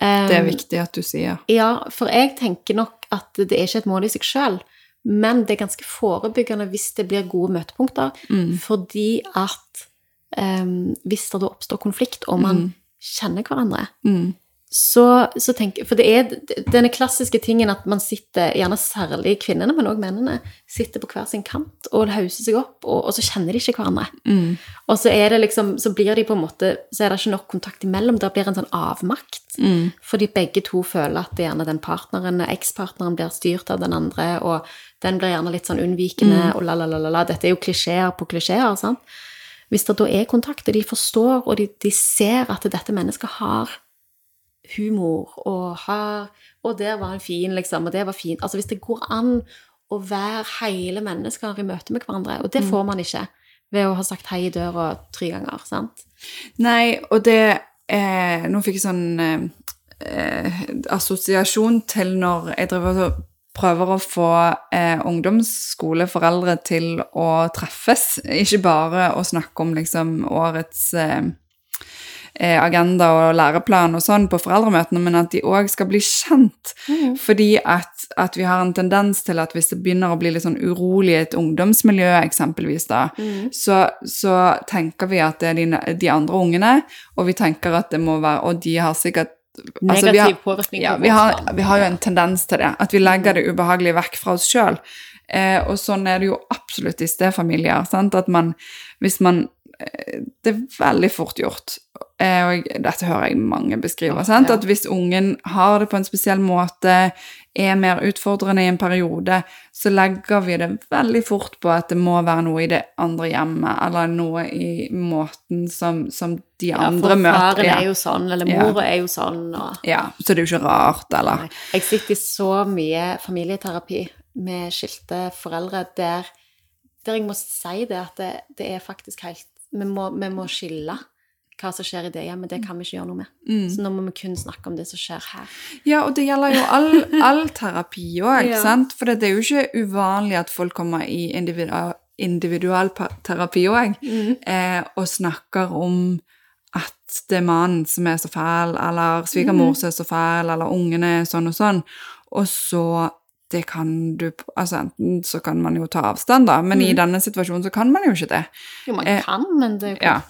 Ehm, 0.00 0.26
det 0.28 0.36
er 0.36 0.44
viktig 0.44 0.78
at 0.82 0.92
du 0.92 1.02
sier. 1.02 1.38
Ja, 1.48 1.84
for 1.90 2.08
jeg 2.10 2.36
tenker 2.36 2.74
nok 2.74 3.06
at 3.12 3.32
det 3.34 3.52
er 3.52 3.64
ikke 3.68 3.78
et 3.78 3.86
mål 3.86 4.04
i 4.04 4.08
seg 4.08 4.22
sjøl, 4.22 4.60
men 5.04 5.44
det 5.44 5.54
er 5.54 5.66
ganske 5.66 5.84
forebyggende 5.84 6.66
hvis 6.70 6.94
det 6.96 7.06
blir 7.08 7.28
gode 7.28 7.52
møtepunkter, 7.54 8.10
Mm. 8.28 8.58
fordi 8.58 9.20
at 9.36 9.86
um, 10.36 10.94
hvis 11.06 11.30
det 11.30 11.40
da 11.40 11.46
oppstår 11.46 11.78
konflikt, 11.78 12.24
og 12.26 12.40
man 12.40 12.56
Mm. 12.56 12.74
kjenner 13.00 13.42
hverandre, 13.44 13.88
Mm. 14.04 14.34
Så, 14.74 15.30
så 15.38 15.52
tenker 15.54 15.86
For 15.86 15.94
det 15.94 16.04
er 16.10 16.32
denne 16.66 16.90
klassiske 16.90 17.38
tingen 17.44 17.70
at 17.70 17.84
man 17.86 18.00
sitter, 18.02 18.50
gjerne 18.58 18.74
særlig 18.80 19.36
kvinnene, 19.44 19.70
men 19.76 19.86
òg 19.86 20.00
mennene, 20.02 20.40
sitter 20.66 20.98
på 20.98 21.12
hver 21.12 21.28
sin 21.30 21.44
kant 21.46 21.86
og 21.94 22.10
hauser 22.10 22.42
seg 22.42 22.58
opp, 22.58 22.80
og, 22.82 23.04
og 23.06 23.14
så 23.14 23.22
kjenner 23.22 23.54
de 23.54 23.60
ikke 23.62 23.76
hverandre. 23.76 24.08
Mm. 24.26 24.56
Og 24.90 24.98
så 24.98 25.12
er 25.14 25.30
det 25.30 25.44
liksom, 25.44 25.76
så 25.78 25.92
blir 25.94 26.18
de 26.18 26.24
på 26.26 26.34
en 26.34 26.42
måte, 26.42 26.72
så 26.90 27.04
er 27.04 27.14
det 27.14 27.20
ikke 27.22 27.36
nok 27.36 27.46
kontakt 27.54 27.86
imellom. 27.86 28.18
Det 28.18 28.32
blir 28.34 28.50
en 28.50 28.58
sånn 28.58 28.72
avmakt. 28.74 29.44
Mm. 29.62 29.92
Fordi 30.02 30.28
begge 30.34 30.64
to 30.66 30.82
føler 30.82 31.20
at 31.22 31.36
det 31.38 31.46
gjerne 31.46 31.68
den 31.70 31.78
partneren, 31.84 32.42
ekspartneren, 32.48 33.14
blir 33.14 33.30
styrt 33.30 33.70
av 33.70 33.78
den 33.84 33.94
andre, 33.94 34.26
og 34.42 34.66
den 35.06 35.22
blir 35.22 35.36
gjerne 35.36 35.54
litt 35.54 35.70
sånn 35.70 35.84
unnvikende, 35.84 36.50
og 36.58 36.66
la, 36.66 36.74
la, 36.80 36.90
la, 36.90 36.98
la, 36.98 37.14
la. 37.14 37.22
Dette 37.30 37.46
er 37.46 37.54
jo 37.54 37.62
klisjeer 37.62 38.10
på 38.18 38.26
klisjeer, 38.34 38.74
sant? 38.80 39.16
Hvis 39.70 39.86
det 39.86 40.00
da 40.02 40.10
er 40.10 40.26
kontakt, 40.26 40.66
og 40.66 40.74
de 40.74 40.82
forstår, 40.86 41.46
og 41.46 41.62
de, 41.62 41.70
de 41.82 41.94
ser 41.94 42.50
at 42.50 42.66
dette 42.74 42.94
mennesket 42.94 43.38
har 43.38 43.78
humor, 44.76 45.34
og 45.46 45.76
har 45.86 46.30
Og 46.64 46.78
der 46.78 46.96
var 46.96 47.12
en 47.12 47.20
fin, 47.20 47.52
liksom, 47.54 47.86
og 47.86 47.92
det 47.92 48.06
var 48.06 48.12
fint. 48.16 48.40
Altså 48.42 48.56
hvis 48.56 48.70
det 48.70 48.80
går 48.80 49.02
an 49.12 49.42
å 49.92 49.98
være 50.00 50.44
hele 50.62 51.02
mennesker 51.04 51.58
i 51.60 51.66
møte 51.66 51.92
med 51.92 52.06
hverandre. 52.06 52.38
Og 52.40 52.52
det 52.52 52.62
får 52.64 52.86
man 52.88 53.02
ikke 53.02 53.26
ved 53.74 53.84
å 53.84 53.96
ha 53.98 54.04
sagt 54.06 54.30
hei 54.32 54.46
i 54.46 54.54
døra 54.54 54.94
tre 55.12 55.28
ganger. 55.34 55.60
sant? 55.68 56.06
Nei, 56.62 56.96
og 57.10 57.24
det 57.26 57.58
eh, 57.88 58.48
Nå 58.48 58.62
fikk 58.64 58.78
jeg 58.78 58.86
sånn 58.86 59.04
eh, 59.20 59.44
eh, 60.08 60.64
assosiasjon 60.94 61.82
til 61.90 62.16
når 62.22 62.54
jeg 62.54 62.72
driver 62.72 63.02
og 63.08 63.22
prøver 63.54 63.94
å 63.94 64.00
få 64.02 64.30
eh, 64.74 64.98
ungdomsskoleforeldre 65.06 66.56
til 66.66 66.88
å 67.12 67.28
treffes. 67.54 68.18
Ikke 68.24 68.62
bare 68.64 69.12
å 69.18 69.22
snakke 69.26 69.62
om 69.62 69.74
liksom 69.76 70.16
årets 70.26 70.88
eh, 70.98 71.28
agenda 72.40 73.06
og 73.14 73.34
læreplan 73.38 73.94
og 73.94 74.02
sånn 74.02 74.24
på 74.28 74.40
foreldremøtene, 74.42 74.98
men 75.00 75.14
at 75.14 75.30
de 75.30 75.40
òg 75.46 75.68
skal 75.70 75.86
bli 75.86 76.00
kjent. 76.02 76.72
Fordi 77.20 77.58
at, 77.62 78.08
at 78.18 78.34
vi 78.36 78.42
har 78.42 78.60
en 78.64 78.72
tendens 78.74 79.22
til 79.22 79.38
at 79.38 79.52
hvis 79.54 79.70
det 79.70 79.78
begynner 79.84 80.10
å 80.10 80.18
bli 80.18 80.32
litt 80.34 80.42
sånn 80.42 80.58
urolig 80.58 81.14
i 81.14 81.20
et 81.22 81.36
ungdomsmiljø, 81.38 82.10
eksempelvis, 82.24 82.88
da, 82.90 83.04
så, 83.54 83.84
så 84.02 84.34
tenker 84.66 85.06
vi 85.06 85.22
at 85.22 85.38
det 85.40 85.52
er 85.52 85.54
de, 85.62 85.94
de 86.02 86.10
andre 86.10 86.34
ungene, 86.42 86.74
og 87.16 87.26
vi 87.30 87.38
tenker 87.38 87.72
at 87.78 87.90
det 87.94 88.00
må 88.02 88.18
være 88.20 88.42
Og 88.50 88.60
de 88.64 88.76
har 88.82 88.94
sikkert 88.98 89.30
altså, 89.88 90.10
vi 90.10 90.18
har- 90.18 90.28
Negativ 90.34 90.42
påvirkning 90.44 90.82
ja, 90.82 90.96
vi 90.98 91.08
har, 91.08 91.38
vi 91.54 91.62
har 91.62 91.78
jo 91.78 91.84
en 91.92 91.98
tendens 91.98 92.46
til 92.50 92.58
det, 92.58 92.74
at 92.80 92.92
vi 92.92 92.98
legger 92.98 93.34
det 93.38 93.46
ubehagelige 93.48 93.94
vekk 93.94 94.16
fra 94.18 94.32
oss 94.34 94.48
sjøl. 94.50 94.78
Eh, 95.28 95.60
og 95.70 95.78
sånn 95.78 96.06
er 96.10 96.18
det 96.20 96.26
jo 96.32 96.40
absolutt 96.52 97.00
i 97.00 97.06
stefamilier. 97.08 97.86
Sant? 97.88 98.14
At 98.18 98.26
man, 98.28 98.54
hvis 99.00 99.20
man 99.24 99.44
eh, 99.44 99.63
Det 99.74 100.52
er 100.52 100.60
veldig 100.78 101.10
fort 101.10 101.40
gjort. 101.40 101.78
Eh, 102.22 102.42
og 102.46 102.68
dette 102.84 103.06
hører 103.08 103.32
jeg 103.32 103.38
mange 103.42 103.78
beskrive. 103.82 104.22
Ja, 104.22 104.38
ja. 104.38 104.54
At 104.54 104.66
hvis 104.68 104.86
ungen 104.90 105.34
har 105.50 105.80
det 105.82 105.88
på 105.90 105.98
en 105.98 106.06
spesiell 106.06 106.42
måte, 106.42 107.10
er 107.54 107.76
mer 107.78 108.00
utfordrende 108.02 108.64
i 108.64 108.70
en 108.70 108.78
periode, 108.78 109.40
så 109.74 109.90
legger 109.92 110.42
vi 110.42 110.56
det 110.58 110.68
veldig 110.90 111.22
fort 111.26 111.58
på 111.62 111.70
at 111.70 111.92
det 111.92 111.98
må 111.98 112.16
være 112.26 112.42
noe 112.46 112.64
i 112.64 112.68
det 112.70 112.80
andre 113.02 113.30
hjemmet, 113.30 113.78
eller 113.86 114.10
noe 114.10 114.44
i 114.50 114.88
måten 114.90 115.68
som, 115.70 116.04
som 116.10 116.36
de 116.58 116.72
Ja, 116.72 116.82
andre 116.88 117.14
for 117.14 117.22
møter 117.22 117.38
faren 117.38 117.68
ja. 117.68 117.78
er 117.78 117.88
jo 117.90 117.94
sånn, 117.98 118.26
eller 118.34 118.50
mora 118.50 118.86
er 118.88 118.98
jo 119.02 119.08
sånn, 119.10 119.42
og 119.54 119.86
ja, 119.86 120.02
så 120.18 120.32
det 120.32 120.38
er 120.38 120.42
jo 120.42 120.50
ikke 120.50 120.62
rart, 120.66 121.18
eller 121.18 121.46
Jeg 121.76 121.86
sitter 121.86 122.14
i 122.14 122.18
så 122.18 122.52
mye 122.66 123.06
familieterapi 123.22 124.04
med 124.42 124.74
skilte 124.74 125.28
foreldre 125.38 125.86
der, 125.98 126.30
der 127.06 127.20
jeg 127.20 127.26
må 127.26 127.38
si 127.38 127.86
det 127.90 128.00
at 128.00 128.18
det, 128.18 128.32
det 128.58 128.72
er 128.74 128.82
faktisk 128.82 129.26
helt 129.28 129.46
vi 129.74 129.86
må, 129.90 130.08
vi 130.14 130.30
må 130.32 130.46
skille 130.50 130.96
hva 131.60 131.70
som 131.70 131.86
skjer 131.86 132.08
i 132.08 132.12
det 132.14 132.24
hjemmet. 132.26 132.50
Det 132.50 132.58
kan 132.64 132.76
vi 132.78 132.82
ikke 132.86 132.96
gjøre 132.98 133.08
noe 133.12 133.20
med. 133.20 133.28
Mm. 133.48 133.66
Så 133.70 133.82
nå 133.84 133.90
må 133.94 134.02
vi 134.08 134.14
kun 134.24 134.34
snakke 134.36 134.66
om 134.70 134.74
det 134.78 134.86
som 134.90 134.98
skjer 134.98 135.22
her. 135.32 135.52
Ja, 135.86 136.00
og 136.06 136.16
det 136.16 136.24
gjelder 136.26 136.54
jo 136.56 136.64
all, 136.76 136.88
all 137.28 137.42
terapi 137.54 138.06
òg, 138.22 138.48
Ja. 138.50 138.58
sant? 138.62 138.92
For 138.98 139.06
det 139.10 139.22
er 139.28 139.36
jo 139.36 139.44
ikke 139.44 139.84
uvanlig 139.84 140.38
at 140.40 140.50
folk 140.50 140.74
kommer 140.74 141.06
i 141.06 141.28
individual, 141.38 141.94
individual 142.18 142.90
terapi 143.26 143.66
òg, 143.70 143.94
eh, 144.02 144.80
og 144.98 145.06
snakker 145.10 145.70
om 145.78 146.18
at 146.74 147.20
det 147.30 147.38
er 147.38 147.46
mannen 147.46 147.84
som 147.86 148.06
er 148.10 148.18
så 148.18 148.28
fæl, 148.34 148.74
eller 148.74 149.22
svigermor 149.30 149.76
som 149.78 149.92
er 149.92 149.94
så 149.94 150.04
fæl, 150.08 150.50
eller 150.50 150.74
ungene 150.74 151.20
sånn 151.30 151.46
og 151.46 151.54
sånn, 151.54 151.84
og 152.34 152.48
så 152.50 152.84
det 153.52 153.62
kan 153.68 154.16
du 154.16 154.30
Altså 154.56 154.76
enten 154.76 155.22
så 155.24 155.40
kan 155.40 155.60
man 155.62 155.76
jo 155.76 155.86
ta 155.86 156.00
avstand, 156.10 156.46
da, 156.48 156.60
men 156.62 156.80
i 156.82 156.92
denne 156.96 157.20
situasjonen 157.20 157.62
så 157.66 157.70
kan 157.70 157.90
man 157.92 158.06
jo 158.06 158.14
ikke 158.16 158.30
det. 158.30 158.42
Jo, 158.88 158.94
man 158.96 159.06
Eh, 159.06 159.22
kan, 159.22 159.44
men 159.60 159.78
det 159.78 159.88
er 159.88 159.94
jo 159.94 159.98
Ja. 160.02 160.20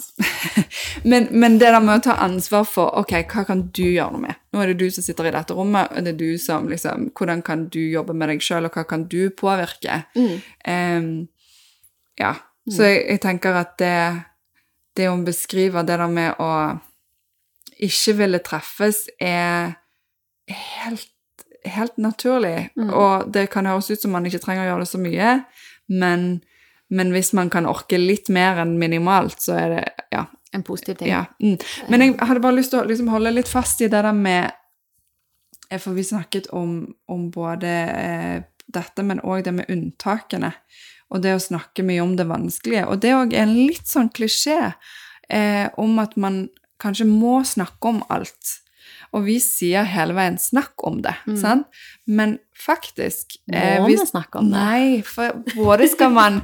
men, 1.10 1.28
men 1.30 1.58
det 1.58 1.70
der 1.72 1.80
med 1.80 2.00
å 2.00 2.04
ta 2.08 2.16
ansvar 2.24 2.66
for 2.68 2.90
ok, 3.00 3.14
hva 3.32 3.44
kan 3.46 3.68
du 3.70 3.84
gjøre 3.84 4.12
noe 4.12 4.24
med? 4.26 4.40
Nå 4.52 4.62
er 4.62 4.72
det 4.72 4.78
du 4.82 4.90
som 4.90 5.06
sitter 5.06 5.30
i 5.30 5.34
dette 5.34 5.54
rommet, 5.54 5.92
og 5.92 6.04
det 6.04 6.14
er 6.14 6.18
du 6.18 6.38
som 6.38 6.68
liksom 6.68 7.10
Hvordan 7.14 7.42
kan 7.42 7.68
du 7.68 7.80
jobbe 7.80 8.14
med 8.14 8.28
deg 8.28 8.42
sjøl, 8.42 8.66
og 8.66 8.74
hva 8.74 8.84
kan 8.88 9.06
du 9.08 9.30
påvirke? 9.30 10.02
Mm. 10.16 10.34
Eh, 10.64 11.08
ja. 12.20 12.34
Så 12.70 12.82
jeg, 12.88 13.06
jeg 13.10 13.20
tenker 13.20 13.56
at 13.60 13.74
det, 13.78 14.24
det 14.96 15.08
hun 15.10 15.24
beskriver, 15.24 15.82
det 15.84 15.98
der 16.00 16.08
med 16.08 16.40
å 16.40 16.50
ikke 17.84 18.14
ville 18.16 18.38
treffes, 18.40 19.04
er 19.20 19.74
helt, 20.48 21.10
helt 21.64 21.96
naturlig. 21.96 22.70
Mm. 22.76 22.90
Og 22.92 23.30
det 23.32 23.48
kan 23.52 23.66
høres 23.66 23.90
ut 23.90 24.00
som 24.02 24.12
man 24.14 24.26
ikke 24.28 24.42
trenger 24.42 24.64
å 24.64 24.68
gjøre 24.72 24.84
det 24.84 24.90
så 24.90 25.00
mye, 25.00 25.34
men, 25.88 26.26
men 26.90 27.12
hvis 27.14 27.32
man 27.36 27.50
kan 27.52 27.66
orke 27.66 27.98
litt 28.00 28.28
mer 28.32 28.60
enn 28.62 28.76
minimalt, 28.80 29.40
så 29.40 29.56
er 29.58 29.68
det 29.74 29.84
Ja. 30.12 30.26
en 30.52 30.62
positiv 30.62 30.94
ting. 30.98 31.08
ja. 31.08 31.24
Mm. 31.42 31.58
Men 31.88 32.00
jeg 32.00 32.18
hadde 32.20 32.40
bare 32.40 32.56
lyst 32.56 32.70
til 32.70 32.80
å 32.80 32.86
liksom 32.86 33.08
holde 33.10 33.32
litt 33.34 33.48
fast 33.48 33.80
i 33.80 33.88
det 33.88 34.02
der 34.02 34.12
med 34.12 34.52
eh, 35.70 35.78
For 35.78 35.92
vi 35.92 36.02
snakket 36.04 36.46
om, 36.52 36.94
om 37.08 37.30
både 37.30 37.66
eh, 37.68 38.42
dette, 38.66 39.02
men 39.02 39.20
òg 39.20 39.44
det 39.44 39.52
med 39.54 39.66
unntakene. 39.68 40.52
Og 41.10 41.22
det 41.22 41.34
å 41.34 41.42
snakke 41.42 41.82
mye 41.82 42.02
om 42.02 42.16
det 42.16 42.26
vanskelige. 42.26 42.86
Og 42.88 43.00
det 43.02 43.12
òg 43.14 43.34
er 43.34 43.42
en 43.44 43.54
litt 43.54 43.86
sånn 43.86 44.08
klisjé 44.10 44.72
eh, 45.28 45.68
om 45.76 45.98
at 45.98 46.16
man 46.16 46.48
kanskje 46.82 47.06
må 47.06 47.42
snakke 47.44 47.88
om 47.88 48.02
alt. 48.10 48.60
Og 49.14 49.26
vi 49.28 49.38
sier 49.42 49.86
hele 49.86 50.16
veien 50.16 50.38
'snakk 50.38 50.84
om 50.88 51.00
det', 51.02 51.20
sant? 51.40 51.66
Men 52.06 52.38
faktisk 52.58 53.36
eh, 53.52 53.80
Må 53.80 53.88
vi 53.88 53.96
snakke 53.96 54.38
om 54.38 54.50
det? 54.50 54.58
Nei, 54.58 55.02
for 55.02 55.42
både 55.54 55.88
skal 55.88 56.10
man 56.10 56.42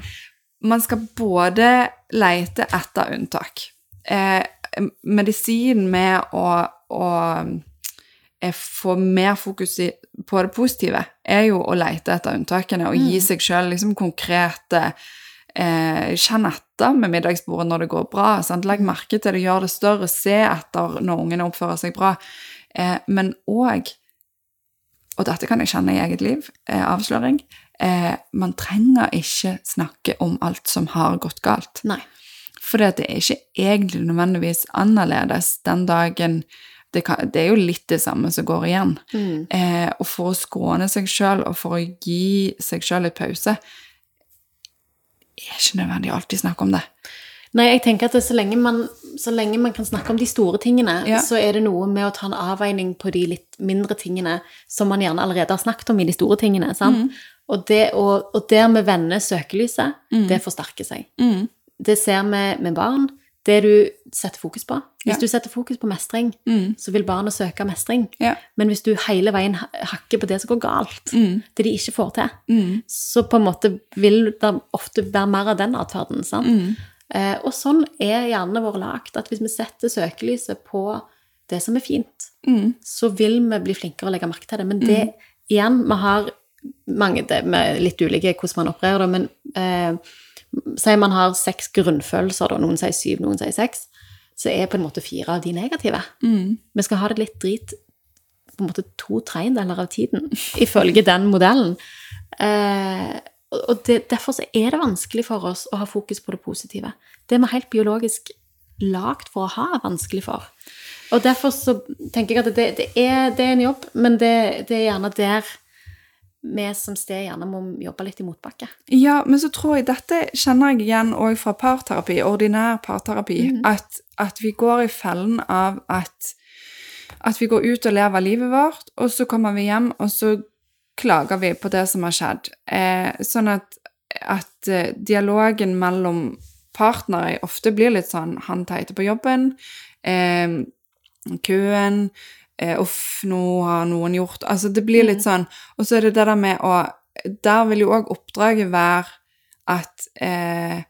Man 0.62 0.80
skal 0.80 0.98
både 1.16 1.88
leite 2.12 2.66
etter 2.68 3.14
unntak. 3.14 3.62
Eh, 4.04 4.44
medisin 5.02 5.86
med 5.90 6.34
å, 6.36 6.66
å 6.92 7.06
eh, 8.40 8.52
få 8.52 8.96
mer 8.96 9.38
fokus 9.40 9.78
i, 9.80 9.90
på 10.26 10.42
det 10.42 10.52
positive, 10.52 11.04
er 11.24 11.46
jo 11.48 11.62
å 11.64 11.74
leite 11.74 12.12
etter 12.12 12.36
unntakene 12.36 12.90
og 12.90 12.98
gi 12.98 13.20
seg 13.24 13.40
sjøl 13.40 13.70
liksom 13.72 13.94
konkrete 13.94 14.92
eh, 15.54 16.12
Kjenn 16.18 16.48
etter 16.50 16.96
med 16.96 17.12
middagsbordet 17.12 17.68
når 17.68 17.84
det 17.84 17.90
går 17.92 18.06
bra. 18.12 18.30
Sant? 18.46 18.68
Legg 18.68 18.82
merke 18.84 19.18
til 19.18 19.36
det, 19.36 19.42
gjør 19.44 19.66
det 19.66 19.72
større, 19.72 20.08
se 20.10 20.38
etter 20.44 21.00
når 21.00 21.24
ungene 21.26 21.48
oppfører 21.48 21.80
seg 21.80 21.96
bra. 21.96 22.14
Eh, 22.74 22.98
men 23.08 23.34
òg, 23.50 23.90
og 25.18 25.26
dette 25.28 25.48
kan 25.50 25.60
jeg 25.62 25.72
kjenne 25.74 25.96
i 25.96 26.00
eget 26.02 26.22
liv, 26.24 26.50
eh, 26.68 26.84
avsløring, 26.84 27.40
eh, 27.80 28.16
man 28.32 28.54
trenger 28.54 29.10
ikke 29.12 29.58
snakke 29.64 30.16
om 30.20 30.38
alt 30.40 30.68
som 30.68 30.86
har 30.94 31.18
gått 31.18 31.42
galt. 31.42 31.84
Nei. 31.84 32.00
For 32.60 32.78
det 32.78 33.06
er 33.08 33.18
ikke 33.18 33.40
egentlig 33.58 34.04
nødvendigvis 34.06 34.66
annerledes 34.74 35.58
den 35.64 35.86
dagen 35.86 36.44
det, 36.92 37.04
kan, 37.04 37.30
det 37.30 37.40
er 37.40 37.48
jo 37.52 37.58
litt 37.58 37.86
det 37.88 38.00
samme 38.02 38.32
som 38.34 38.44
går 38.44 38.64
igjen. 38.66 38.98
Mm. 39.14 39.46
Eh, 39.50 39.90
og 39.98 40.06
for 40.06 40.32
å 40.32 40.38
skåne 40.38 40.88
seg 40.90 41.06
sjøl 41.06 41.44
og 41.46 41.54
for 41.58 41.78
å 41.78 41.84
gi 42.02 42.54
seg 42.58 42.82
sjøl 42.82 43.06
litt 43.06 43.18
pause 43.18 43.54
er 45.40 45.56
ikke 45.58 45.80
nødvendig 45.80 46.12
å 46.12 46.18
alltid 46.18 46.42
snakke 46.42 46.66
om 46.66 46.74
det. 46.74 46.82
Nei, 47.52 47.64
jeg 47.72 47.82
tenker 47.82 48.06
at 48.06 48.12
det, 48.12 48.22
så, 48.22 48.34
lenge 48.38 48.56
man, 48.56 48.88
så 49.18 49.32
lenge 49.34 49.58
man 49.58 49.72
kan 49.72 49.84
snakke 49.84 50.10
om 50.10 50.16
de 50.20 50.26
store 50.26 50.58
tingene, 50.62 51.04
Ja. 51.08 51.18
så 51.18 51.34
er 51.36 51.52
det 51.52 51.62
noe 51.64 51.86
med 51.90 52.04
å 52.06 52.14
ta 52.14 52.26
en 52.26 52.32
avveining 52.32 52.94
på 52.96 53.10
de 53.10 53.26
litt 53.26 53.56
mindre 53.58 53.96
tingene 53.98 54.40
som 54.68 54.88
man 54.88 55.00
gjerne 55.00 55.18
allerede 55.20 55.50
har 55.50 55.58
snakket 55.58 55.90
om 55.90 55.98
i 56.00 56.04
de 56.04 56.12
store 56.12 56.36
tingene. 56.38 56.74
sant? 56.76 57.10
Og, 57.48 57.64
det, 57.66 57.90
og, 57.94 58.30
og 58.34 58.46
der 58.48 58.68
vi 58.68 58.82
vender 58.86 59.18
søkelyset, 59.18 59.94
det 60.28 60.38
forsterker 60.42 60.84
seg. 60.86 61.06
Mm. 61.20 61.48
Det 61.82 61.98
ser 61.98 62.22
vi 62.22 62.62
med 62.62 62.74
barn. 62.74 63.08
Det 63.44 63.62
du 63.64 63.88
setter 64.12 64.38
fokus 64.38 64.64
på. 64.64 64.76
Hvis 65.04 65.14
Ja. 65.16 65.18
du 65.20 65.26
setter 65.26 65.48
fokus 65.50 65.78
på 65.78 65.88
mestring, 65.88 66.34
Mm. 66.46 66.76
så 66.78 66.92
vil 66.92 67.02
barnet 67.02 67.32
søke 67.32 67.64
mestring. 67.66 68.08
Ja. 68.20 68.34
Men 68.56 68.68
hvis 68.68 68.82
du 68.82 68.94
hele 68.94 69.32
veien 69.32 69.54
hakker 69.54 70.18
på 70.20 70.26
det 70.28 70.40
som 70.42 70.48
går 70.56 70.60
galt, 70.60 71.04
Mm. 71.12 71.42
det 71.56 71.64
de 71.64 71.70
ikke 71.72 71.94
får 71.94 72.12
til, 72.14 72.30
Mm. 72.48 72.82
så 72.86 73.22
på 73.28 73.36
en 73.36 73.44
måte 73.44 73.80
vil 73.96 74.26
det 74.40 74.60
ofte 74.74 75.02
være 75.10 75.26
mer 75.26 75.48
av 75.48 75.56
den 75.56 75.74
atferden. 75.74 76.22
sant? 76.24 76.76
Mm. 77.10 77.16
Eh, 77.20 77.38
og 77.44 77.52
sånn 77.56 77.84
er 78.00 78.28
hjernene 78.30 78.62
våre 78.62 78.78
lagt, 78.82 79.16
at 79.16 79.28
hvis 79.28 79.40
vi 79.42 79.48
setter 79.52 79.88
søkelyset 79.92 80.62
på 80.68 80.84
det 81.50 81.62
som 81.62 81.76
er 81.76 81.80
fint, 81.84 82.26
Mm. 82.46 82.74
så 82.80 83.10
vil 83.12 83.34
vi 83.50 83.58
bli 83.58 83.74
flinkere 83.74 84.08
å 84.08 84.12
legge 84.14 84.26
merke 84.30 84.46
til 84.48 84.58
det. 84.58 84.66
Men 84.66 84.78
det, 84.80 85.00
igjen, 85.50 85.82
vi 85.84 85.96
har 86.00 86.30
mange, 86.86 87.26
det 87.28 87.44
med 87.44 87.82
litt 87.82 88.00
ulike 88.00 88.32
hvordan 88.32 88.56
man 88.64 88.70
opererer 88.72 89.08
men 89.10 89.28
eh, 89.54 89.96
sier 90.80 90.96
man 90.96 91.12
har 91.12 91.34
seks 91.34 91.68
grunnfølelser, 91.76 92.48
da, 92.48 92.58
noen 92.58 92.78
sier 92.80 92.94
syv, 92.96 93.20
noen 93.20 93.38
sier 93.38 93.52
seks, 93.52 93.88
så 94.40 94.48
er 94.48 94.66
på 94.72 94.78
en 94.78 94.86
måte 94.86 95.02
fire 95.04 95.36
av 95.36 95.42
de 95.44 95.52
negative. 95.52 96.00
Mm. 96.24 96.56
Vi 96.74 96.82
skal 96.86 97.02
ha 97.02 97.08
det 97.12 97.18
litt 97.18 97.36
drit 97.42 97.74
på 98.56 98.64
en 98.64 98.70
måte 98.70 98.84
to 98.96 99.20
tredjedeler 99.20 99.78
av 99.84 99.90
tiden, 99.92 100.30
ifølge 100.64 101.04
den 101.04 101.28
modellen. 101.32 101.76
Eh, 102.40 103.20
og- 103.52 103.82
det, 103.86 104.08
derfor 104.10 104.32
så 104.32 104.44
er 104.54 104.70
det 104.70 104.80
vanskelig 104.80 105.24
for 105.26 105.44
oss 105.44 105.66
å 105.72 105.76
ha 105.76 105.86
fokus 105.86 106.20
på 106.20 106.30
det 106.32 106.42
positive. 106.42 106.92
Det 107.28 107.36
er 107.36 107.42
vi 107.46 107.52
helt 107.52 107.70
biologisk 107.70 108.30
lagd 108.80 109.28
for 109.28 109.44
å 109.44 109.54
ha 109.54 109.80
vanskelig 109.84 110.24
for. 110.24 110.46
Og 111.12 111.22
derfor 111.22 111.50
så 111.50 111.80
tenker 112.14 112.36
jeg 112.36 112.46
at 112.46 112.54
det, 112.54 112.76
det, 112.78 112.86
er, 112.96 113.30
det 113.34 113.44
er 113.44 113.52
en 113.56 113.66
jobb, 113.66 113.84
men 113.94 114.18
det, 114.18 114.68
det 114.68 114.76
er 114.76 114.86
gjerne 114.92 115.10
der 115.16 115.44
vi 116.40 116.74
som 116.74 116.96
sted 116.96 117.26
gjerne 117.26 117.44
må 117.44 117.60
jobbe 117.82 118.04
litt 118.06 118.20
i 118.22 118.24
motbakke. 118.24 118.68
Ja, 118.96 119.18
men 119.26 119.40
så 119.42 119.50
tror 119.52 119.76
jeg 119.76 119.88
dette 119.90 120.22
kjenner 120.32 120.72
jeg 120.72 120.86
igjen 120.86 121.12
òg 121.12 121.36
fra 121.36 121.52
parterapi, 121.52 122.22
ordinær 122.24 122.78
parterapi, 122.84 123.40
at, 123.68 124.00
at 124.16 124.40
vi 124.40 124.54
går 124.56 124.86
i 124.86 124.92
fellen 124.92 125.42
av 125.48 125.82
at, 125.92 126.32
at 127.20 127.40
vi 127.42 127.50
går 127.50 127.66
ut 127.66 127.90
og 127.90 127.92
lever 127.98 128.24
livet 128.24 128.52
vårt, 128.54 128.88
og 128.96 129.12
så 129.12 129.28
kommer 129.28 129.52
vi 129.52 129.66
hjem, 129.68 129.92
og 129.98 130.08
så 130.14 130.38
klager 131.00 131.40
vi 131.40 131.54
på 131.56 131.70
det 131.72 131.86
som 131.90 132.04
har 132.06 132.14
skjedd. 132.14 132.50
Eh, 132.70 133.10
sånn 133.24 133.48
at, 133.52 133.78
at 134.20 134.68
eh, 134.68 134.92
dialogen 134.96 135.74
mellom 135.80 136.36
partnere 136.76 137.38
ofte 137.46 137.72
blir 137.74 137.94
litt 137.94 138.10
sånn 138.10 138.36
han 138.46 138.66
teite 138.68 138.94
på 138.96 139.06
jobben, 139.08 139.50
eh, 140.06 140.60
køen, 141.46 141.98
eh, 142.60 142.76
uff, 142.80 143.22
nå 143.28 143.40
har 143.66 143.88
noen 143.88 144.14
gjort 144.16 144.44
Altså 144.48 144.70
det 144.72 144.84
blir 144.88 145.04
litt 145.08 145.24
sånn. 145.24 145.46
Og 145.78 145.88
så 145.88 145.98
er 145.98 146.08
det 146.08 146.14
det 146.18 146.28
der 146.28 146.36
med 146.38 146.60
å 146.64 146.86
Der 147.44 147.66
vil 147.68 147.82
jo 147.82 147.90
òg 147.92 148.08
oppdraget 148.14 148.70
være 148.72 149.10
at 149.68 150.06
eh, 150.22 150.82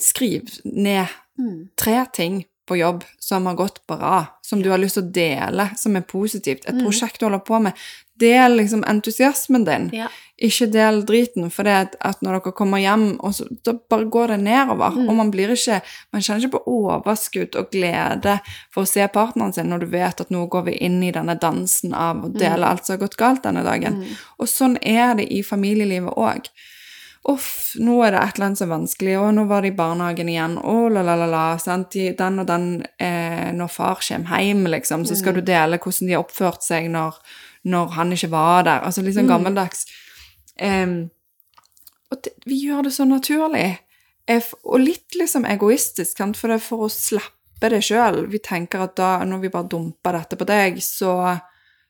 Skriv 0.00 0.48
ned 0.64 1.08
Mm. 1.38 1.68
tre 1.76 2.04
ting 2.12 2.44
på 2.72 2.78
jobb 2.80 3.04
som 3.20 3.46
har 3.46 3.54
gått 3.54 3.86
bra, 3.86 4.24
som 4.42 4.62
du 4.62 4.70
har 4.70 4.80
lyst 4.80 4.96
til 4.98 5.04
å 5.04 5.12
dele, 5.12 5.68
som 5.76 5.96
er 5.96 6.08
positivt. 6.08 6.64
Et 6.66 6.74
Mm. 6.74 6.84
prosjekt 6.86 7.20
du 7.20 7.26
holder 7.26 7.44
på 7.44 7.60
med. 7.62 7.72
Del 8.18 8.56
liksom 8.56 8.84
entusiasmen 8.84 9.64
din. 9.64 9.90
Ja. 9.92 10.08
Ikke 10.40 10.70
del 10.70 11.04
driten, 11.06 11.50
for 11.50 11.64
det 11.64 11.72
at, 11.72 11.96
at 12.00 12.20
når 12.22 12.40
dere 12.40 12.52
kommer 12.52 12.78
hjem, 12.78 13.18
så, 13.32 13.46
da 13.64 13.72
bare 13.90 14.04
går 14.04 14.28
det 14.28 14.40
nedover. 14.40 14.90
Mm. 14.90 15.08
Og 15.08 15.14
man 15.16 15.30
blir 15.30 15.52
ikke 15.52 15.80
Man 16.12 16.22
kjenner 16.22 16.44
ikke 16.44 16.58
på 16.58 16.66
overskudd 16.66 17.56
og 17.56 17.70
glede 17.70 18.40
for 18.70 18.82
å 18.82 18.88
se 18.88 19.06
partneren 19.08 19.52
sin 19.54 19.68
når 19.68 19.80
du 19.80 19.86
vet 19.86 20.20
at 20.20 20.30
nå 20.30 20.46
går 20.48 20.64
vi 20.64 20.72
inn 20.72 21.02
i 21.02 21.12
denne 21.12 21.38
dansen 21.40 21.94
av 21.94 22.24
å 22.24 22.32
dele 22.32 22.66
alt 22.66 22.86
som 22.86 22.94
har 22.96 23.06
gått 23.06 23.16
galt 23.16 23.42
denne 23.42 23.64
dagen. 23.64 24.02
Mm. 24.02 24.20
Og 24.38 24.48
sånn 24.48 24.78
er 24.82 25.14
det 25.14 25.32
i 25.32 25.42
familielivet 25.42 26.14
òg. 26.16 26.48
Uff, 27.30 27.76
nå 27.78 28.00
er 28.02 28.16
det 28.16 28.18
et 28.18 28.34
eller 28.34 28.48
annet 28.48 28.58
som 28.58 28.66
er 28.66 28.72
vanskelig, 28.72 29.12
og 29.20 29.28
nå 29.36 29.44
var 29.46 29.62
det 29.62 29.70
i 29.70 29.76
barnehagen 29.78 30.26
igjen, 30.32 30.56
å 30.58 30.88
la, 30.90 31.04
la, 31.06 31.14
la, 31.20 31.28
la, 31.30 31.42
sant, 31.62 31.94
den 32.18 32.42
og 32.42 32.48
den, 32.48 32.64
eh, 32.98 33.52
når 33.54 33.70
far 33.70 34.00
kommer 34.02 34.42
hjem, 34.42 34.64
liksom, 34.72 35.04
så 35.06 35.14
skal 35.20 35.36
du 35.38 35.40
dele 35.46 35.78
hvordan 35.78 36.08
de 36.08 36.16
har 36.16 36.24
oppført 36.24 36.66
seg 36.66 36.88
når, 36.90 37.20
når 37.70 37.94
han 37.94 38.10
ikke 38.16 38.32
var 38.32 38.66
der, 38.66 38.82
altså 38.82 39.04
litt 39.06 39.14
sånn 39.14 39.30
gammeldags. 39.30 39.86
Um, 40.58 40.96
og 42.10 42.24
det, 42.26 42.34
vi 42.44 42.58
gjør 42.66 42.88
det 42.88 42.92
så 42.98 43.06
naturlig, 43.06 43.68
f- 44.26 44.58
og 44.66 44.82
litt 44.82 45.14
liksom 45.14 45.46
egoistisk, 45.46 46.18
sant, 46.18 46.36
for 46.36 46.50
det 46.50 46.58
er 46.58 46.66
for 46.66 46.88
å 46.88 46.90
slappe 46.90 47.70
det 47.70 47.84
selv. 47.86 48.26
Vi 48.34 48.42
tenker 48.42 48.82
at 48.82 48.96
da, 48.98 49.12
når 49.22 49.46
vi 49.46 49.52
bare 49.54 49.70
dumper 49.70 50.18
dette 50.18 50.36
på 50.42 50.50
deg, 50.50 50.82
så, 50.82 51.14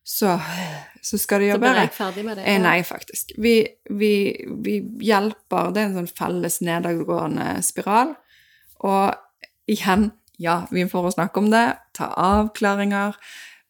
så, 0.05 0.35
så 1.03 1.19
skal 1.19 1.41
det 1.45 1.53
Så 1.53 1.61
blir 1.63 1.79
jeg 1.79 1.93
ferdig 1.95 2.25
med 2.27 2.37
det. 2.41 2.47
Eh, 2.47 2.57
ja. 2.59 2.63
nei, 2.65 2.83
faktisk. 2.87 3.33
Vi, 3.39 3.55
vi, 3.91 4.15
vi 4.65 4.79
hjelper. 5.07 5.71
Det 5.73 5.83
er 5.83 5.91
en 5.91 6.01
sånn 6.01 6.11
felles 6.11 6.59
nedadgående 6.65 7.55
spiral. 7.63 8.17
Og 8.83 9.15
igjen, 9.71 10.11
ja, 10.43 10.65
vi 10.75 10.85
får 10.91 11.07
å 11.07 11.15
snakke 11.15 11.39
om 11.39 11.53
det, 11.53 11.67
ta 11.95 12.11
avklaringer. 12.19 13.15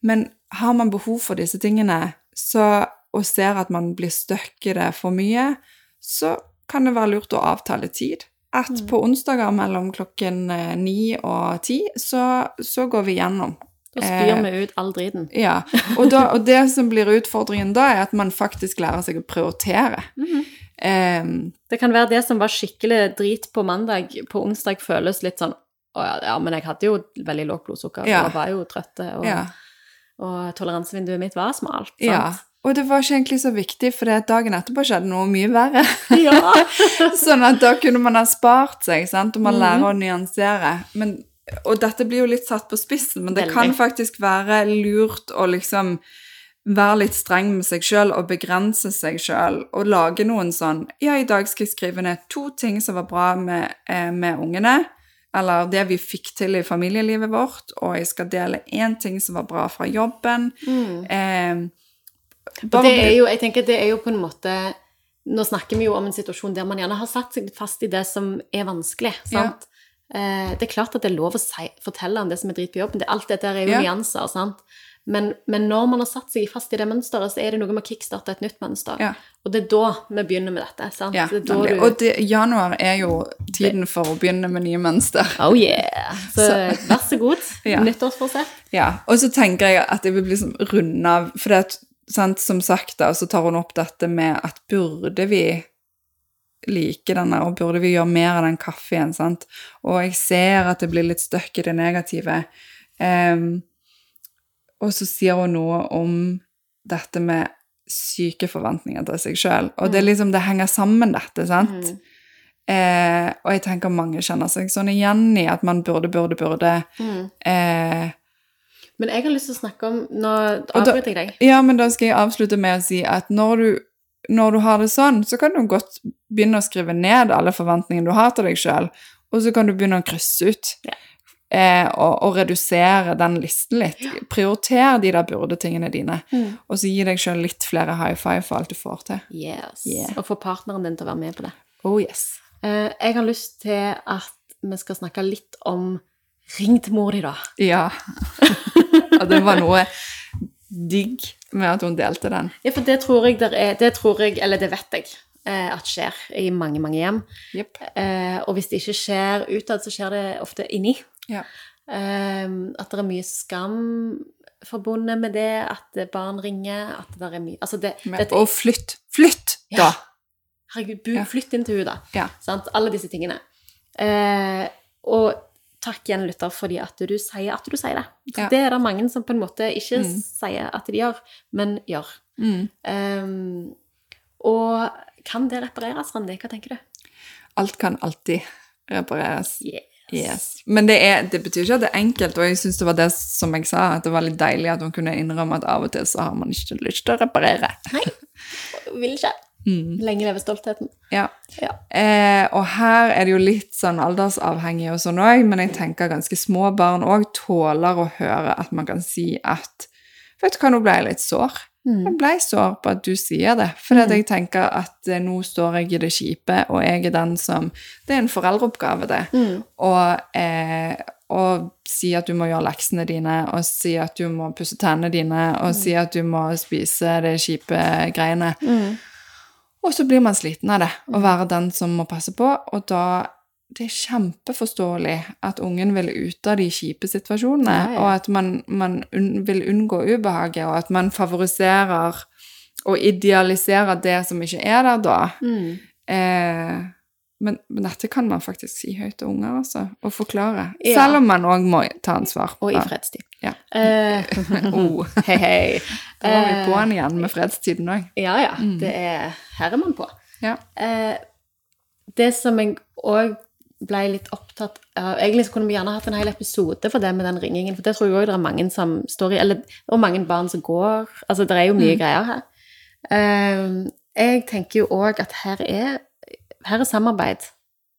Men 0.01 0.31
har 0.57 0.73
man 0.73 0.89
behov 0.93 1.21
for 1.21 1.37
disse 1.39 1.59
tingene, 1.61 2.15
så, 2.33 2.85
og 3.13 3.25
ser 3.29 3.59
at 3.61 3.69
man 3.73 3.93
blir 3.97 4.11
stuck 4.13 4.65
i 4.65 4.73
det 4.73 4.89
for 4.97 5.13
mye, 5.13 5.53
så 6.01 6.35
kan 6.69 6.87
det 6.87 6.95
være 6.97 7.13
lurt 7.13 7.35
å 7.37 7.43
avtale 7.45 7.87
tid. 7.93 8.25
At 8.53 8.69
Mm. 8.69 8.87
på 8.89 8.99
onsdager 9.01 9.51
mellom 9.51 9.91
klokken 9.91 10.49
eh, 10.51 10.75
ni 10.77 11.15
og 11.17 11.61
ti, 11.65 11.79
så, 11.97 12.47
så 12.61 12.85
går 12.87 13.03
vi 13.07 13.15
gjennom. 13.17 13.55
Da 13.95 14.01
spyr 14.01 14.31
Eh, 14.33 14.41
vi 14.51 14.63
ut 14.63 14.71
all 14.77 14.91
driten. 14.93 15.27
ja, 15.31 15.61
og, 15.97 16.09
da, 16.09 16.31
og 16.33 16.45
det 16.45 16.69
som 16.73 16.89
blir 16.89 17.05
utfordringen 17.13 17.73
da, 17.73 17.87
er 17.93 18.01
at 18.07 18.13
man 18.13 18.31
faktisk 18.31 18.79
lærer 18.79 19.01
seg 19.05 19.17
å 19.19 19.25
prioritere. 19.27 20.03
Mm 20.17 20.27
-hmm. 20.27 21.21
um, 21.21 21.51
Det 21.69 21.79
kan 21.79 21.93
være 21.93 22.09
det 22.09 22.25
som 22.25 22.39
var 22.39 22.47
skikkelig 22.47 23.15
drit 23.17 23.53
på 23.53 23.63
mandag, 23.63 24.07
på 24.29 24.41
onsdag 24.43 24.81
føles 24.81 25.23
litt 25.23 25.37
sånn 25.39 25.53
å 25.95 26.01
ja, 26.03 26.19
ja, 26.23 26.39
men 26.39 26.53
jeg 26.53 26.63
hadde 26.63 26.85
jo 26.85 27.03
veldig 27.25 27.45
lågt 27.45 27.65
blodsukker 27.65 28.07
Ja. 28.07 28.25
og 28.25 28.33
var 28.33 28.47
jo 28.49 28.63
trøtt, 28.65 28.99
og, 29.17 29.25
ja, 29.25 29.45
og 30.19 30.55
toleransevinduet 30.55 31.19
mitt 31.19 31.35
var 31.35 31.53
smalt. 31.53 31.87
Sant? 31.87 32.01
ja. 32.01 32.33
Og 32.65 32.75
det 32.75 32.85
var 32.87 33.01
ikke 33.01 33.15
egentlig 33.15 33.39
så 33.41 33.51
viktig, 33.51 33.89
for 33.93 34.05
dagen 34.05 34.53
etterpå 34.53 34.85
skjedde 34.87 35.05
noe 35.11 35.25
mye 35.27 35.49
verre. 35.51 35.83
ja. 36.15 36.53
sånn 37.25 37.43
at 37.43 37.59
da 37.59 37.73
kunne 37.75 37.99
man 37.99 38.15
ha 38.15 38.23
spart 38.25 38.85
seg, 38.85 39.07
sant? 39.09 39.35
og 39.35 39.41
man 39.41 39.53
Mhm. 39.53 39.59
lærer 39.59 39.83
å 39.83 39.97
nyansere. 39.97 40.71
Men, 40.95 41.23
og 41.63 41.79
dette 41.81 42.05
blir 42.07 42.23
jo 42.23 42.29
litt 42.31 42.47
satt 42.47 42.69
på 42.71 42.79
spissen, 42.79 43.25
men 43.25 43.35
det 43.35 43.47
Veldig. 43.47 43.55
kan 43.55 43.73
faktisk 43.75 44.21
være 44.23 44.63
lurt 44.69 45.33
å 45.35 45.47
liksom 45.49 45.97
være 46.63 46.99
litt 47.01 47.15
streng 47.17 47.49
med 47.57 47.67
seg 47.67 47.83
sjøl 47.83 48.13
og 48.15 48.29
begrense 48.29 48.93
seg 48.95 49.17
sjøl 49.19 49.65
og 49.75 49.89
lage 49.91 50.23
noen 50.23 50.53
sånn 50.55 50.85
Ja, 51.03 51.17
i 51.19 51.27
dag 51.27 51.49
skal 51.51 51.65
jeg 51.65 51.73
skrive 51.73 52.05
ned 52.05 52.23
to 52.31 52.47
ting 52.55 52.79
som 52.81 52.95
var 52.95 53.09
bra 53.09 53.33
med, 53.35 53.73
eh, 53.89 54.11
med 54.11 54.39
ungene, 54.39 54.85
eller 55.35 55.67
det 55.67 55.83
vi 55.89 55.97
fikk 55.99 56.31
til 56.37 56.55
i 56.55 56.63
familielivet 56.63 57.29
vårt, 57.29 57.75
og 57.81 57.97
jeg 57.97 58.07
skal 58.07 58.31
dele 58.31 58.61
én 58.71 58.95
ting 58.99 59.19
som 59.19 59.35
var 59.35 59.49
bra 59.49 59.67
fra 59.67 59.85
jobben. 59.85 60.53
Mm. 60.63 61.03
Eh, 61.11 62.63
bare 62.63 62.87
det 62.87 62.95
er 63.01 63.13
jo, 63.17 63.27
jeg 63.27 63.39
tenker 63.39 63.67
det 63.67 63.81
er 63.81 63.89
jo 63.91 63.99
på 64.03 64.11
en 64.13 64.21
måte 64.21 64.55
Nå 65.23 65.39
snakker 65.47 65.79
vi 65.79 65.85
jo 65.85 65.93
om 65.95 66.03
en 66.03 66.11
situasjon 66.11 66.51
der 66.51 66.65
man 66.67 66.81
gjerne 66.81 66.97
har 66.99 67.07
satt 67.07 67.31
seg 67.31 67.45
fast 67.55 67.79
i 67.85 67.87
det 67.87 68.01
som 68.03 68.41
er 68.51 68.65
vanskelig. 68.67 69.13
sant? 69.23 69.63
Eh, 69.63 69.72
det 70.13 70.61
er 70.67 70.73
klart 70.73 70.93
at 70.95 71.01
det 71.01 71.09
er 71.11 71.17
lov 71.17 71.33
å 71.35 71.41
si, 71.41 71.67
fortelle 71.83 72.21
om 72.21 72.29
det 72.29 72.37
som 72.39 72.51
er 72.53 72.57
drit 72.59 72.73
på 72.73 72.83
jobben. 72.83 73.01
Det, 73.01 73.09
alt 73.09 73.27
dette 73.31 73.49
er 73.49 73.63
jo 73.63 73.71
Ja. 73.73 73.81
nyanser. 73.81 74.27
sant? 74.29 74.59
Men, 75.05 75.33
men 75.51 75.65
når 75.67 75.87
man 75.91 75.99
har 75.99 76.07
satt 76.07 76.29
seg 76.31 76.45
fast 76.47 76.71
i 76.71 76.77
det 76.79 76.85
mønsteret, 76.87 77.33
så 77.33 77.41
er 77.43 77.51
det 77.51 77.57
noe 77.59 77.73
med 77.75 77.81
å 77.83 77.87
kickstarte 77.89 78.31
et 78.31 78.43
nytt 78.45 78.61
mønster. 78.63 79.01
Ja. 79.03 79.09
Og 79.43 79.51
det 79.51 79.63
er 79.63 79.67
da 79.73 79.89
vi 80.07 80.23
begynner 80.29 80.53
med 80.55 80.63
dette. 80.63 80.87
sant? 80.95 81.17
Ja, 81.17 81.25
det 81.27 81.41
du... 81.49 81.51
Og 81.83 81.97
det, 81.99 82.13
januar 82.23 82.77
er 82.79 83.01
jo 83.01 83.17
tiden 83.51 83.83
for 83.89 84.07
å 84.07 84.15
begynne 84.15 84.47
med 84.53 84.63
nye 84.63 84.79
mønster. 84.79 85.27
Oh 85.43 85.57
yeah! 85.59 86.15
Så, 86.31 86.47
vær 86.87 87.03
så 87.03 87.19
god. 87.19 87.43
Ja. 87.73 87.81
Nyttårsforsett. 87.83 88.47
Ja, 88.71 88.87
og 89.07 89.19
så 89.19 89.27
tenker 89.33 89.73
jeg 89.73 89.83
at 89.91 90.05
jeg 90.07 90.15
vil 90.15 90.29
liksom 90.31 90.55
runde 90.71 91.09
av, 91.17 91.31
for 91.35 91.51
det 91.57 91.79
sant, 92.13 92.39
som 92.39 92.61
sagt 92.63 92.97
da, 93.03 93.11
så 93.15 93.27
tar 93.27 93.43
hun 93.43 93.59
opp 93.59 93.73
dette 93.75 94.07
med 94.11 94.39
at 94.43 94.61
burde 94.71 95.27
vi 95.27 95.43
like 96.69 97.15
denne, 97.15 97.41
og 97.43 97.57
burde 97.59 97.81
vi 97.83 97.93
gjøre 97.95 98.09
mer 98.09 98.37
av 98.37 98.47
den 98.47 98.59
kaffen, 98.61 99.13
sant? 99.15 99.47
Og 99.83 100.01
jeg 100.03 100.15
ser 100.19 100.69
at 100.71 100.83
det 100.83 100.91
blir 100.93 101.07
litt 101.07 101.23
støkk 101.23 101.59
i 101.59 101.67
det 101.67 101.75
negative. 101.77 102.43
Um, 102.99 103.63
og 104.83 104.91
så 104.95 105.07
sier 105.07 105.39
hun 105.39 105.55
noe 105.55 105.83
om 105.95 106.15
dette 106.83 107.21
med 107.23 107.51
syke 107.89 108.47
forventninger 108.51 109.05
til 109.07 109.21
seg 109.21 109.39
selv. 109.39 109.71
Og 109.79 109.91
det 109.91 110.01
er 110.01 110.07
liksom, 110.07 110.31
det 110.33 110.43
henger 110.43 110.69
sammen 110.71 111.13
dette, 111.15 111.45
sant? 111.47 111.93
Mm. 111.93 112.19
Eh, 112.73 113.29
og 113.43 113.51
jeg 113.51 113.63
tenker 113.65 113.91
mange 113.91 114.21
kjenner 114.23 114.47
seg 114.51 114.69
sånn 114.71 114.87
igjen 114.93 115.33
i 115.35 115.49
at 115.51 115.65
man 115.67 115.81
burde, 115.83 116.07
burde, 116.11 116.37
burde. 116.39 116.77
Mm. 116.95 117.25
Eh, 117.43 118.05
Men 119.01 119.11
jeg 119.11 119.25
har 119.25 119.33
lyst 119.33 119.49
til 119.49 119.57
å 119.57 119.59
snakke 119.59 119.89
om 119.89 119.97
Nå 120.15 120.31
avbryter 120.71 121.11
jeg 121.11 121.17
deg. 121.17 121.33
Ja, 121.43 121.59
men 121.65 121.79
da 121.81 121.89
skal 121.91 122.11
jeg 122.11 122.19
avslutte 122.21 122.59
med 122.61 122.79
å 122.79 122.85
si 122.85 123.01
at 123.03 123.27
når 123.33 123.63
du, 123.63 123.67
når 124.29 124.51
du 124.55 124.59
har 124.63 124.77
det 124.79 124.91
sånn, 124.93 125.23
så 125.27 125.37
kan 125.37 125.51
du 125.55 125.65
godt 125.67 125.97
begynne 126.31 126.59
å 126.61 126.65
skrive 126.65 126.93
ned 126.95 127.31
alle 127.35 127.51
forventningene 127.55 128.07
du 128.07 128.13
har 128.15 128.31
til 128.35 128.45
deg 128.47 128.59
sjøl, 128.59 128.87
og 129.33 129.41
så 129.43 129.51
kan 129.55 129.67
du 129.67 129.73
begynne 129.73 129.99
å 129.99 130.05
krysse 130.05 130.53
ut. 130.53 130.75
Ja. 130.87 130.95
Eh, 131.53 131.85
og, 132.01 132.15
og 132.25 132.37
redusere 132.39 133.13
den 133.19 133.35
listen 133.43 133.77
litt. 133.83 133.99
Prioriter 134.33 134.95
de 135.03 135.11
der 135.13 135.25
burde-tingene 135.29 135.91
dine, 135.93 136.21
Mm. 136.31 136.55
og 136.67 136.79
så 136.81 136.89
gi 136.89 137.03
deg 137.05 137.19
sjøl 137.21 137.43
litt 137.45 137.61
flere 137.67 137.93
high 137.99 138.15
five 138.17 138.41
for 138.47 138.57
alt 138.57 138.69
du 138.73 138.75
får 138.79 139.03
til. 139.05 139.19
Yes. 139.29 139.83
Yeah. 139.85 140.15
Og 140.17 140.25
få 140.25 140.39
partneren 140.41 140.83
din 140.87 140.95
til 140.97 141.05
å 141.05 141.11
være 141.11 141.21
med 141.21 141.35
på 141.37 141.45
det. 141.45 141.51
Oh 141.85 141.99
yes. 142.01 142.39
Eh, 142.63 142.89
jeg 142.95 143.13
har 143.19 143.27
lyst 143.27 143.61
til 143.61 143.93
at 143.93 144.31
vi 144.63 144.77
skal 144.81 144.95
snakke 144.95 145.21
litt 145.27 145.59
om 145.69 145.99
Ring 146.59 146.75
til 146.83 146.93
mor 146.93 147.11
di, 147.15 147.21
da. 147.23 147.31
Ja. 147.57 147.85
og 149.21 149.29
det 149.29 149.39
var 149.45 149.61
noe 149.61 149.85
digg 150.73 151.21
med 151.53 151.67
at 151.69 151.83
hun 151.85 151.95
delte 151.97 152.29
den. 152.33 152.49
Ja, 152.65 152.71
for 152.73 152.81
det 152.87 152.99
tror 153.03 153.27
jeg 153.27 153.41
er 153.41 153.75
Det 153.79 153.93
tror 153.99 154.19
jeg, 154.21 154.37
eller 154.41 154.57
det 154.57 154.71
vet 154.71 154.97
jeg, 154.97 155.05
eh, 155.45 155.69
at 155.73 155.85
skjer 155.85 156.13
i 156.39 156.49
mange, 156.49 156.79
mange 156.81 156.97
hjem. 156.97 157.21
Yep. 157.55 157.77
Eh, 157.95 158.39
og 158.47 158.53
hvis 158.57 158.67
det 158.71 158.81
ikke 158.81 158.93
skjer 158.97 159.45
utad, 159.57 159.83
så 159.85 159.91
skjer 159.93 160.09
det 160.09 160.23
ofte 160.41 160.65
inni. 160.73 160.95
Ja. 161.29 161.43
Eh, 161.89 162.47
at 162.79 162.89
det 162.89 162.99
er 162.99 163.03
mye 163.07 163.23
skam 163.27 163.77
forbundet 164.65 165.19
med 165.19 165.33
det, 165.35 165.67
at 165.67 166.09
barn 166.11 166.39
ringer, 166.39 166.93
at 166.99 167.17
det 167.19 167.27
er 167.33 167.39
mye 167.43 167.57
Altså, 167.61 167.77
det, 167.77 167.93
Men, 168.05 168.19
og 168.31 168.47
flytt! 168.49 168.97
Flytt, 169.13 169.57
Ja. 169.71 169.77
da! 169.77 169.91
Herregud, 170.75 171.03
bu, 171.05 171.11
Ja. 171.19 171.23
flytt 171.23 171.53
inn 171.53 171.63
til 171.65 171.77
henne, 171.77 171.91
da. 171.91 171.97
Ja. 172.15 172.27
Sant? 172.41 172.69
Alle 172.73 172.89
disse 172.91 173.07
tingene. 173.11 173.39
Eh, 173.99 174.67
og 175.03 175.35
takk 175.83 176.07
igjen, 176.09 176.23
lytter, 176.29 176.51
fordi 176.53 176.79
at 176.81 177.03
du 177.03 177.15
sier 177.19 177.53
at 177.57 177.67
du 177.67 177.75
sier 177.79 177.99
det. 177.99 178.05
Ja. 178.37 178.47
det 178.51 178.59
er 178.63 178.73
det 178.75 178.81
mange 178.83 179.05
som 179.11 179.23
på 179.27 179.35
en 179.35 179.41
måte 179.43 179.67
ikke 179.75 179.99
Mm. 180.03 180.11
sier 180.23 180.69
at 180.73 180.87
de 180.87 180.99
gjør, 181.01 181.19
men 181.59 181.77
gjør. 181.89 182.09
Mm. 182.39 182.69
Um, 182.87 183.75
og 184.43 184.89
kan 185.27 185.47
det 185.51 185.61
repareres, 185.63 186.11
Randi? 186.15 186.37
Hva 186.41 186.49
tenker 186.51 186.75
du? 186.75 187.09
Alt 187.61 187.77
kan 187.79 187.97
alltid 188.01 188.41
repareres. 188.91 189.57
Yes. 189.63 189.89
Yes. 190.13 190.43
Men 190.69 190.85
det, 190.85 190.97
er, 191.01 191.23
det 191.31 191.39
betyr 191.41 191.63
ikke 191.63 191.77
at 191.79 191.83
det 191.85 191.89
er 191.89 191.99
enkelt, 192.03 192.37
og 192.37 192.43
jeg 192.45 192.57
syns 192.59 192.77
det 192.77 192.85
var 192.85 192.97
det 192.99 193.07
som 193.15 193.53
jeg 193.55 193.65
sa, 193.65 193.85
at 193.97 194.03
det 194.05 194.11
var 194.13 194.21
litt 194.25 194.35
deilig 194.37 194.69
at 194.73 194.83
hun 194.83 194.91
kunne 194.93 195.13
innrømme 195.17 195.57
at 195.57 195.63
av 195.65 195.87
og 195.87 195.93
til 195.95 196.05
så 196.05 196.27
har 196.27 196.35
man 196.37 196.51
ikke 196.53 196.77
lyst 196.85 197.05
til 197.07 197.15
å 197.15 197.21
reparere. 197.23 197.69
Nei, 197.95 198.03
Vil 199.01 199.15
ikke. 199.15 199.31
Mm. 199.65 199.97
Lenge 200.03 200.25
leve 200.27 200.39
stoltheten. 200.43 200.89
Ja. 201.11 201.27
Ja. 201.61 201.69
Eh, 201.89 202.47
og 202.51 202.65
her 202.75 203.13
er 203.15 203.25
det 203.25 203.31
jo 203.31 203.37
litt 203.39 203.71
sånn 203.77 203.99
aldersavhengig 204.03 204.89
og 204.91 204.99
sånn 204.99 205.21
òg, 205.23 205.45
men 205.47 205.59
jeg 205.59 205.73
tenker 205.77 206.09
ganske 206.11 206.35
små 206.35 206.71
barn 206.75 207.03
òg 207.07 207.29
tåler 207.33 207.95
å 208.03 208.09
høre 208.17 208.57
at 208.59 208.71
man 208.75 208.85
kan 208.89 209.01
si 209.01 209.37
at 209.43 209.87
Vet 210.43 210.57
du 210.57 210.59
hva, 210.59 210.69
nå 210.73 210.81
ble 210.83 210.91
jeg 210.97 211.03
litt 211.05 211.21
sår. 211.23 211.53
Jeg 211.87 212.11
ble 212.19 212.29
sår 212.43 212.73
på 212.83 212.89
at 212.91 213.03
du 213.05 213.13
sier 213.15 213.55
det, 213.55 213.69
for 213.79 213.95
Mm. 213.95 214.09
jeg 214.11 214.25
tenker 214.27 214.65
at 214.75 215.07
eh, 215.07 215.19
nå 215.23 215.37
står 215.43 215.77
jeg 215.79 215.93
i 215.93 215.97
det 216.03 216.09
kjipe, 216.11 216.57
og 216.69 216.81
jeg 216.83 217.05
er 217.05 217.11
den 217.15 217.37
som 217.37 217.71
Det 218.07 218.15
er 218.15 218.19
en 218.19 218.27
foreldreoppgave, 218.27 219.07
det. 219.07 219.21
Mm. 219.31 219.63
Og, 219.79 220.19
eh, 220.35 220.95
og 221.29 221.71
si 221.87 222.13
at 222.15 222.27
du 222.27 222.33
må 222.33 222.45
gjøre 222.51 222.63
leksene 222.67 223.05
dine, 223.07 223.37
og 223.53 223.63
si 223.63 223.95
at 223.97 224.15
du 224.17 224.27
må 224.29 224.51
pusse 224.55 224.75
tennene 224.77 225.09
dine, 225.11 225.45
og 225.61 225.73
si 225.75 225.93
at 225.95 226.11
du 226.11 226.23
må 226.23 226.49
spise 226.59 227.21
de 227.23 227.37
kjipe 227.37 228.11
greiene. 228.13 228.53
Mm. 228.61 228.97
Og 229.83 229.93
så 229.93 230.05
blir 230.07 230.23
man 230.23 230.35
sliten 230.35 230.71
av 230.71 230.83
det, 230.85 230.91
å 231.11 231.19
være 231.23 231.47
den 231.51 231.71
som 231.75 231.95
må 231.97 232.05
passe 232.09 232.31
på, 232.37 232.47
og 232.47 232.85
da 232.87 233.05
det 233.73 233.87
er 233.87 233.93
kjempeforståelig 233.93 235.15
at 235.41 235.61
ungen 235.63 235.95
vil 235.95 236.11
ut 236.27 236.49
av 236.49 236.59
de 236.59 236.67
kjipe 236.69 237.09
situasjonene, 237.09 237.73
Ja, 237.73 237.87
ja. 237.95 238.01
og 238.01 238.09
at 238.11 238.27
man, 238.29 238.51
man 238.67 238.99
un 239.15 239.47
vil 239.47 239.63
unngå 239.69 240.03
ubehaget, 240.13 240.65
og 240.67 240.77
at 240.77 240.91
man 240.93 241.09
favoriserer 241.11 242.21
og 242.85 242.99
idealiserer 242.99 244.01
det 244.03 244.19
som 244.27 244.41
ikke 244.43 244.61
er 244.61 244.83
der 244.83 245.01
da. 245.01 245.17
Mm. 245.41 245.79
Eh, 246.07 246.77
men, 247.43 247.57
men 247.69 247.87
dette 247.87 248.07
kan 248.11 248.27
man 248.29 248.43
faktisk 248.43 248.77
si 248.83 248.93
høyt 248.99 249.17
til 249.19 249.31
unger, 249.31 249.57
altså, 249.63 249.87
og 250.03 250.13
forklare. 250.13 250.73
Ja. 250.83 250.95
Selv 251.01 251.19
om 251.19 251.27
man 251.27 251.47
òg 251.47 251.65
må 251.67 251.83
ta 252.03 252.19
ansvar. 252.19 252.57
Og 252.61 252.75
i 252.75 252.79
fredstid. 252.79 253.25
Ja. 253.43 253.51
Uh, 253.75 254.23
Oh, 254.73 255.05
hei, 255.27 255.37
hei. 255.37 255.79
da 256.21 256.29
var 256.31 256.45
vi 256.47 256.59
på 256.71 256.75
den 256.79 256.91
igjen 256.95 257.17
med 257.21 257.31
fredstiden 257.33 257.89
òg. 257.91 258.05
Ja, 258.19 258.37
ja. 258.39 258.53
Det 258.79 258.91
er, 258.95 259.33
her 259.59 259.73
er 259.75 259.81
man 259.81 259.95
på. 259.97 260.07
Ja. 260.43 260.55
Uh, 260.79 261.17
det 262.17 262.29
som 262.37 262.59
jeg 262.61 262.77
òg 263.03 263.35
ble 263.83 264.01
litt 264.13 264.29
opptatt 264.31 264.77
av 264.95 265.17
Egentlig 265.19 265.43
så 265.49 265.51
kunne 265.57 265.67
vi 265.67 265.73
gjerne 265.75 265.91
hatt 265.97 266.05
en 266.07 266.15
hel 266.15 266.29
episode 266.31 266.87
for 266.91 267.03
det 267.03 267.09
med 267.17 267.25
den 267.27 267.39
ringingen, 267.43 267.75
for 267.75 267.83
det 267.83 267.95
tror 267.97 268.07
jeg 268.07 268.15
òg 268.21 268.27
det 268.29 268.35
er 268.37 268.43
mange 268.45 268.69
som 268.71 268.93
står 269.11 269.33
i 269.35 269.39
Eller 269.41 269.59
og 269.91 269.99
mange 269.99 270.21
barn 270.29 270.47
som 270.51 270.61
går 270.63 271.09
Altså, 271.27 271.43
det 271.49 271.57
er 271.57 271.67
jo 271.67 271.75
mye 271.75 271.97
greier 271.99 272.23
her. 272.29 272.41
Uh, 273.11 273.89
jeg 274.15 274.45
tenker 274.47 274.83
jo 274.83 274.87
òg 274.93 275.19
at 275.19 275.35
her 275.43 275.59
er, 275.67 275.97
her 276.69 276.79
er 276.79 276.87
samarbeid 276.87 277.49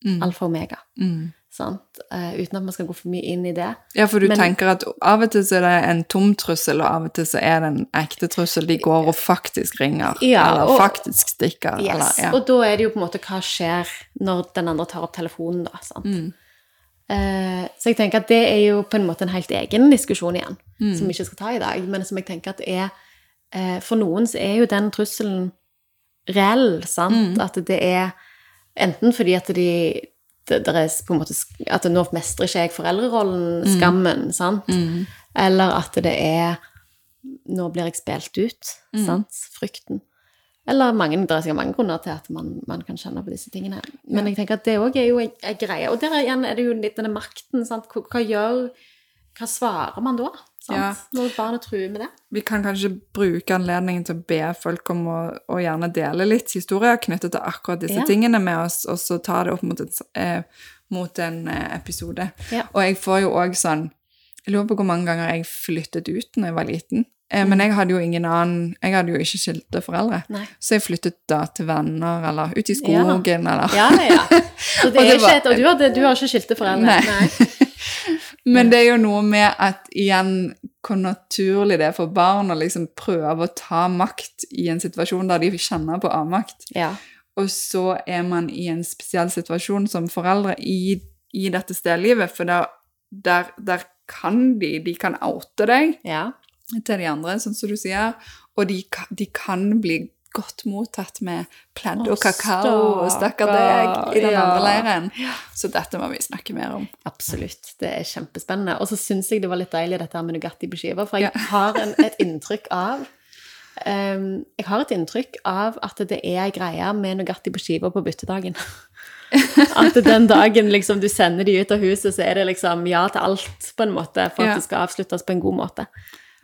Mm. 0.04 0.18
alfa 0.22 0.44
og 0.44 0.50
omega. 0.50 0.76
Mm. 1.00 1.30
Sant? 1.54 2.00
Eh, 2.10 2.32
uten 2.42 2.56
at 2.58 2.64
man 2.66 2.72
skal 2.74 2.88
gå 2.88 2.94
for 2.98 3.08
mye 3.12 3.22
inn 3.30 3.44
i 3.46 3.52
det. 3.54 3.68
Ja, 3.94 4.08
for 4.10 4.18
du 4.18 4.26
Men- 4.26 4.40
tenker 4.40 4.72
at 4.72 4.82
av 5.06 5.22
og 5.22 5.30
til 5.30 5.44
så 5.46 5.60
er 5.60 5.60
det 5.62 5.74
en 5.90 6.00
tom 6.10 6.32
trussel, 6.34 6.80
og 6.82 6.88
av 6.90 7.04
og 7.04 7.12
til 7.14 7.24
så 7.30 7.38
er 7.40 7.60
det 7.62 7.68
en 7.68 7.86
ekte 7.94 8.26
trussel. 8.28 8.66
De 8.66 8.76
går 8.82 9.06
og 9.06 9.14
faktisk 9.14 9.78
ringer, 9.80 10.18
Ja, 10.20 10.48
eller 10.50 10.72
og- 10.72 10.80
faktisk 10.80 11.28
stikker. 11.36 11.78
Yes. 11.78 11.94
Eller, 11.94 12.12
ja. 12.18 12.32
Og 12.34 12.44
da 12.48 12.56
er 12.66 12.76
det 12.76 12.82
jo 12.88 12.90
på 12.90 12.98
en 12.98 13.06
måte 13.06 13.20
hva 13.22 13.38
skjer 13.40 13.86
når 14.20 14.52
den 14.54 14.68
andre 14.68 14.86
tar 14.86 15.02
opp 15.06 15.14
telefonen, 15.14 15.62
da. 15.64 15.78
Sant? 15.80 16.04
Mm. 16.06 16.32
Uh, 17.10 17.68
så 17.78 17.90
jeg 17.92 17.96
tenker 17.98 18.16
at 18.16 18.28
det 18.28 18.42
er 18.48 18.60
jo 18.66 18.82
på 18.82 18.94
en 18.96 19.06
måte 19.06 19.22
en 19.22 19.28
helt 19.28 19.50
egen 19.50 19.90
diskusjon 19.90 20.34
igjen, 20.34 20.56
Mm. 20.80 20.96
som 20.98 21.06
vi 21.06 21.12
ikke 21.12 21.26
skal 21.26 21.36
ta 21.36 21.48
i 21.54 21.58
dag, 21.60 21.86
men 21.86 22.02
som 22.04 22.16
jeg 22.18 22.26
tenker 22.26 22.48
at 22.50 22.60
er 22.66 22.90
uh, 23.54 23.78
For 23.80 23.94
noen 23.96 24.26
så 24.26 24.40
er 24.40 24.56
jo 24.58 24.66
den 24.66 24.90
trusselen 24.90 25.52
reell, 26.28 26.82
sant? 26.84 27.36
Mm. 27.36 27.40
At 27.40 27.54
det 27.64 27.78
er 27.82 28.12
enten 28.76 29.12
fordi 29.14 29.36
at 29.36 29.46
de 29.54 30.00
det, 30.48 30.68
er 30.68 30.88
på 31.06 31.14
en 31.14 31.20
måte 31.22 31.34
At 31.72 31.84
nå 31.90 32.02
mestrer 32.12 32.48
ikke 32.48 32.64
jeg 32.66 32.72
foreldrerollen, 32.74 33.64
skammen, 33.76 34.32
sant? 34.36 34.66
Mm. 34.68 35.04
Eller 35.34 35.76
at 35.78 35.94
det 36.04 36.14
er 36.20 36.58
Nå 37.48 37.70
blir 37.72 37.86
jeg 37.88 37.96
spilt 38.02 38.36
ut, 38.36 38.72
Mm. 38.94 39.06
sant? 39.06 39.38
Frykten. 39.56 40.02
Eller 40.68 40.92
mange, 40.96 41.16
det 41.26 41.30
er 41.32 41.40
sikkert 41.44 41.56
mange 41.56 41.74
grunner 41.76 41.98
til 42.04 42.10
at 42.12 42.28
man, 42.32 42.60
man 42.68 42.82
kan 42.82 42.96
kjenne 42.96 43.24
på 43.24 43.32
disse 43.32 43.50
tingene. 43.52 43.80
Men 44.08 44.26
jeg 44.28 44.36
tenker 44.36 44.54
at 44.58 44.64
det 44.64 44.78
òg 44.80 44.96
er 44.96 45.08
jo 45.10 45.18
en 45.20 45.56
greie. 45.60 45.90
Og 45.90 45.98
der 46.00 46.14
igjen 46.22 46.44
er 46.44 46.54
det 46.56 46.64
jo 46.64 46.72
litt 46.76 46.96
denne 46.96 47.12
makten. 47.12 47.64
Sant? 47.68 47.88
Hva, 47.92 48.04
hva 48.12 48.22
gjør 48.24 48.70
Hva 49.34 49.48
svarer 49.50 50.00
man 50.04 50.16
da? 50.16 50.28
Ja. 50.72 50.94
Når 51.12 51.32
barnet 51.36 51.62
truer 51.62 51.90
med 51.90 52.00
det? 52.00 52.08
Vi 52.32 52.40
kan 52.40 52.62
kanskje 52.64 52.90
bruke 53.12 53.54
anledningen 53.54 54.04
til 54.04 54.16
å 54.16 54.22
be 54.26 54.38
folk 54.62 54.88
om 54.90 55.06
å, 55.06 55.18
å 55.48 55.58
gjerne 55.60 55.90
dele 55.92 56.24
litt 56.24 56.52
historier 56.56 56.96
knyttet 56.96 57.32
til 57.32 57.40
akkurat 57.40 57.80
disse 57.80 57.98
Ja. 58.00 58.04
tingene 58.08 58.40
med 58.40 58.56
oss, 58.58 58.86
og 58.86 58.96
så 58.98 59.18
ta 59.22 59.42
det 59.44 59.52
opp 59.52 59.62
mot, 59.62 59.80
et, 59.80 59.98
eh, 60.14 60.42
mot 60.90 61.18
en 61.18 61.48
eh, 61.48 61.74
episode. 61.76 62.30
Ja. 62.50 62.62
Og 62.72 62.80
jeg 62.82 62.96
får 62.96 63.20
jo 63.26 63.30
òg 63.34 63.54
sånn 63.54 63.90
Jeg 64.46 64.52
lurer 64.52 64.66
på 64.68 64.76
hvor 64.76 64.84
mange 64.84 65.06
ganger 65.06 65.30
jeg 65.34 65.44
flyttet 65.48 66.08
ut 66.08 66.36
når 66.36 66.46
jeg 66.50 66.54
var 66.54 66.64
liten. 66.64 67.04
Eh, 67.30 67.44
Mm. 67.44 67.48
Men 67.48 67.58
jeg 67.60 67.72
hadde 67.72 67.90
jo 67.90 67.98
ingen 67.98 68.24
annen 68.24 68.76
Jeg 68.82 68.92
hadde 68.92 69.08
jo 69.12 69.16
ikke 69.18 69.38
skilte 69.40 69.80
foreldre. 69.82 70.22
Nei. 70.28 70.46
Så 70.60 70.74
jeg 70.76 70.82
flyttet 70.84 71.16
da 71.26 71.46
til 71.46 71.66
venner, 71.66 72.22
eller 72.28 72.52
ut 72.56 72.68
i 72.70 72.72
Ja. 72.72 73.00
skogen, 73.02 73.46
eller 73.48 73.68
Ja, 73.74 73.88
ja. 73.90 74.18
Så 74.82 74.90
det 74.92 75.00
er 75.00 75.04
det 75.08 75.20
ikke 75.20 75.36
et, 75.36 75.46
og 75.46 75.56
du 75.56 75.64
har, 75.64 75.74
du 75.94 76.00
har 76.04 76.14
ikke 76.14 76.28
skilte 76.28 76.54
foreldre? 76.56 76.84
Nei. 76.84 77.28
Men 78.44 78.68
det 78.68 78.82
er 78.82 78.90
jo 78.90 79.00
noe 79.00 79.22
med 79.24 79.56
at 79.62 79.88
igjen 79.96 80.52
hvor 80.84 80.98
naturlig 81.00 81.78
det 81.80 81.86
er 81.88 81.96
for 81.96 82.12
barn 82.12 82.52
å 82.52 82.58
liksom 82.60 82.90
prøve 82.98 83.46
å 83.46 83.52
ta 83.56 83.86
makt 83.88 84.44
i 84.52 84.68
en 84.72 84.82
situasjon 84.82 85.30
der 85.30 85.40
de 85.40 85.52
kjenner 85.56 86.02
på 86.02 86.10
avmakt. 86.12 86.68
Ja. 86.76 86.92
Og 87.40 87.48
så 87.50 87.96
er 88.06 88.22
man 88.26 88.50
i 88.52 88.68
en 88.70 88.84
spesiell 88.86 89.32
situasjon 89.32 89.88
som 89.90 90.10
foreldre 90.12 90.58
i, 90.60 90.98
i 91.32 91.48
dette 91.50 91.74
stedlivet, 91.74 92.30
for 92.36 92.48
der, 92.48 92.68
der, 93.08 93.50
der 93.58 93.88
kan 94.04 94.58
de 94.60 94.76
De 94.84 94.92
kan 95.00 95.16
oute 95.24 95.64
deg 95.64 95.94
ja. 96.04 96.26
til 96.84 97.00
de 97.00 97.08
andre, 97.08 97.38
sånn 97.40 97.56
som 97.56 97.70
du 97.72 97.78
sier, 97.80 98.12
og 98.54 98.68
de, 98.68 98.82
de 99.16 99.26
kan 99.32 99.64
bli 99.80 100.02
godt 100.34 100.64
mottatt 100.68 101.20
med 101.24 101.46
pledd 101.78 102.04
og 102.10 102.18
kakao 102.22 103.06
stakkar 103.12 103.50
deg 103.54 104.18
i 104.18 104.22
den 104.24 104.34
ja. 104.34 104.44
andre 104.44 104.62
leiren. 104.66 105.10
Så 105.54 105.70
dette 105.72 106.00
må 106.00 106.08
vi 106.12 106.20
snakke 106.24 106.54
mer 106.56 106.74
om. 106.80 106.88
Absolutt. 107.08 107.74
Det 107.80 107.90
er 108.00 108.06
kjempespennende. 108.08 108.78
Og 108.82 108.90
så 108.90 108.98
syns 109.00 109.30
jeg 109.32 109.44
det 109.44 109.50
var 109.52 109.60
litt 109.60 109.74
deilig 109.74 110.00
dette 110.02 110.18
her 110.18 110.26
med 110.26 110.38
Nugatti 110.38 110.70
på 110.70 110.80
skiva, 110.80 111.06
for 111.08 111.22
jeg 111.22 111.30
Ja. 111.30 111.44
har 111.54 111.78
en, 111.80 111.94
et 112.02 112.18
inntrykk 112.22 112.66
av 112.74 113.06
um, 113.86 114.26
Jeg 114.58 114.66
har 114.68 114.84
et 114.84 114.94
inntrykk 114.98 115.38
av 115.48 115.78
at 115.86 116.02
det 116.10 116.20
er 116.22 116.42
ei 116.46 116.50
greie 116.54 116.92
med 116.98 117.22
Nugatti 117.22 117.54
på 117.54 117.62
skiva 117.62 117.90
på 117.94 118.02
byttedagen. 118.04 118.58
At 119.80 119.96
den 120.04 120.28
dagen 120.30 120.68
liksom 120.70 121.00
du 121.02 121.08
sender 121.10 121.46
de 121.48 121.56
ut 121.58 121.72
av 121.74 121.80
huset, 121.82 122.14
så 122.14 122.22
er 122.22 122.38
det 122.38 122.44
liksom 122.52 122.84
ja 122.86 123.06
til 123.10 123.24
alt, 123.24 123.72
på 123.74 123.82
en 123.82 123.94
måte, 123.96 124.28
for 124.36 124.44
at 124.44 124.52
Ja. 124.52 124.54
det 124.60 124.66
skal 124.68 124.84
avsluttes 124.86 125.24
på 125.26 125.34
en 125.34 125.40
god 125.42 125.56
måte. 125.58 125.86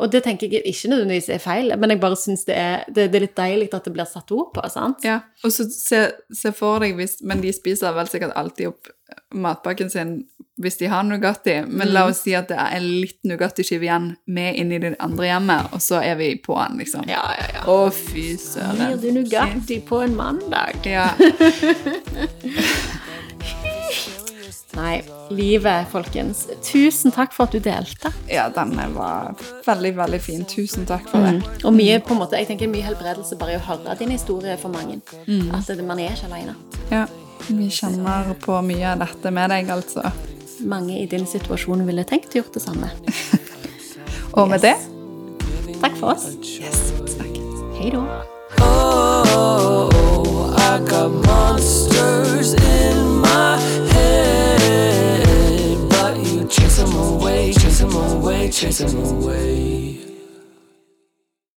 Og 0.01 0.13
det 0.13 0.23
tenker 0.25 0.49
jeg 0.49 0.65
ikke 0.65 0.91
nødvendigvis 0.93 1.29
er 1.35 1.43
feil, 1.43 1.75
men 1.79 1.93
jeg 1.93 2.01
bare 2.01 2.19
syns 2.19 2.47
det, 2.49 2.57
det, 2.89 3.11
det 3.13 3.19
er 3.19 3.27
litt 3.27 3.37
deilig 3.37 3.69
at 3.77 3.85
det 3.85 3.93
blir 3.95 4.09
satt 4.09 4.33
ord 4.33 4.49
på, 4.55 4.65
sant? 4.73 5.05
Ja, 5.05 5.21
og 5.45 5.53
så 5.53 5.69
se, 5.69 6.07
se 6.35 6.55
for 6.57 6.81
deg 6.83 6.97
hvis 6.99 7.19
Men 7.27 7.43
de 7.45 7.53
spiser 7.55 7.93
vel 7.97 8.09
sikkert 8.11 8.37
alltid 8.39 8.73
opp 8.73 8.91
matpakken 9.35 9.91
sin 9.91 10.23
hvis 10.61 10.77
de 10.77 10.91
har 10.93 11.03
Nugatti. 11.03 11.55
Men 11.67 11.89
la 11.95 12.05
oss 12.11 12.21
si 12.25 12.35
at 12.37 12.51
det 12.51 12.59
er 12.61 12.77
en 12.77 12.85
litt 12.85 13.19
Nugatti-skive 13.25 13.87
igjen 13.87 14.11
med 14.29 14.59
inn 14.61 14.75
i 14.77 14.81
det 14.83 14.93
andre 15.01 15.31
hjemmet, 15.31 15.71
og 15.73 15.81
så 15.81 16.03
er 16.05 16.19
vi 16.21 16.35
på 16.37 16.59
den, 16.61 16.77
liksom. 16.83 17.09
Ja, 17.09 17.23
ja, 17.39 17.47
ja. 17.55 17.65
Å, 17.65 17.89
fy 17.95 18.35
Gir 18.35 18.41
søren. 18.45 19.01
du 19.01 19.09
Nugatti 19.17 19.81
på 19.89 20.03
en 20.05 20.17
mandag? 20.21 20.85
Ja. 20.85 21.09
Nei, 24.79 25.01
livet, 25.35 25.89
folkens. 25.91 26.45
Tusen 26.63 27.11
takk 27.15 27.33
for 27.35 27.49
at 27.49 27.53
du 27.57 27.59
delte. 27.65 28.13
ja, 28.31 28.45
denne 28.55 28.85
var 28.95 29.33
veldig, 29.67 29.95
veldig 29.99 30.21
fin. 30.23 30.45
Tusen 30.47 30.87
takk 30.87 31.09
for 31.11 31.19
det. 31.27 31.43
Og 31.67 31.75
mye 31.75 31.99
på 32.01 32.15
en 32.15 32.21
måte, 32.23 32.39
jeg 32.39 32.47
tenker 32.53 32.71
mye 32.71 32.87
helbredelse 32.87 33.39
bare 33.41 33.57
i 33.57 33.59
å 33.59 33.65
høre 33.67 33.97
din 33.99 34.13
historie 34.15 34.55
for 34.61 34.71
mange. 34.71 35.01
At 35.57 35.67
det, 35.67 35.83
man 35.85 35.99
er 35.99 36.15
ikke 36.15 36.31
alene. 36.31 36.55
Ja. 36.93 37.07
Vi 37.49 37.67
kjenner 37.73 38.31
på 38.45 38.61
mye 38.63 38.93
av 38.93 39.01
dette 39.03 39.31
med 39.35 39.51
deg, 39.51 39.71
altså. 39.75 40.05
Mange 40.71 40.99
i 41.03 41.07
din 41.11 41.27
situasjon 41.27 41.83
ville 41.89 42.05
tenkt 42.07 42.35
gjort 42.37 42.55
det 42.55 42.63
samme. 42.63 42.91
Og 44.39 44.47
med 44.53 44.61
det 44.63 44.77
Takk 45.81 45.95
for 45.97 46.13
oss. 46.13 46.27
yes, 46.45 46.93
snakkes. 47.09 47.63
Hei 47.81 47.89
da. 47.95 48.03
Oh, 48.61 50.55
I 50.57 50.79
got 50.85 51.11
monsters 51.25 52.53
in 52.55 52.99
my 53.23 53.57
head, 53.57 53.90
chase 58.51 58.79
them 58.79 58.97
away. 59.05 60.00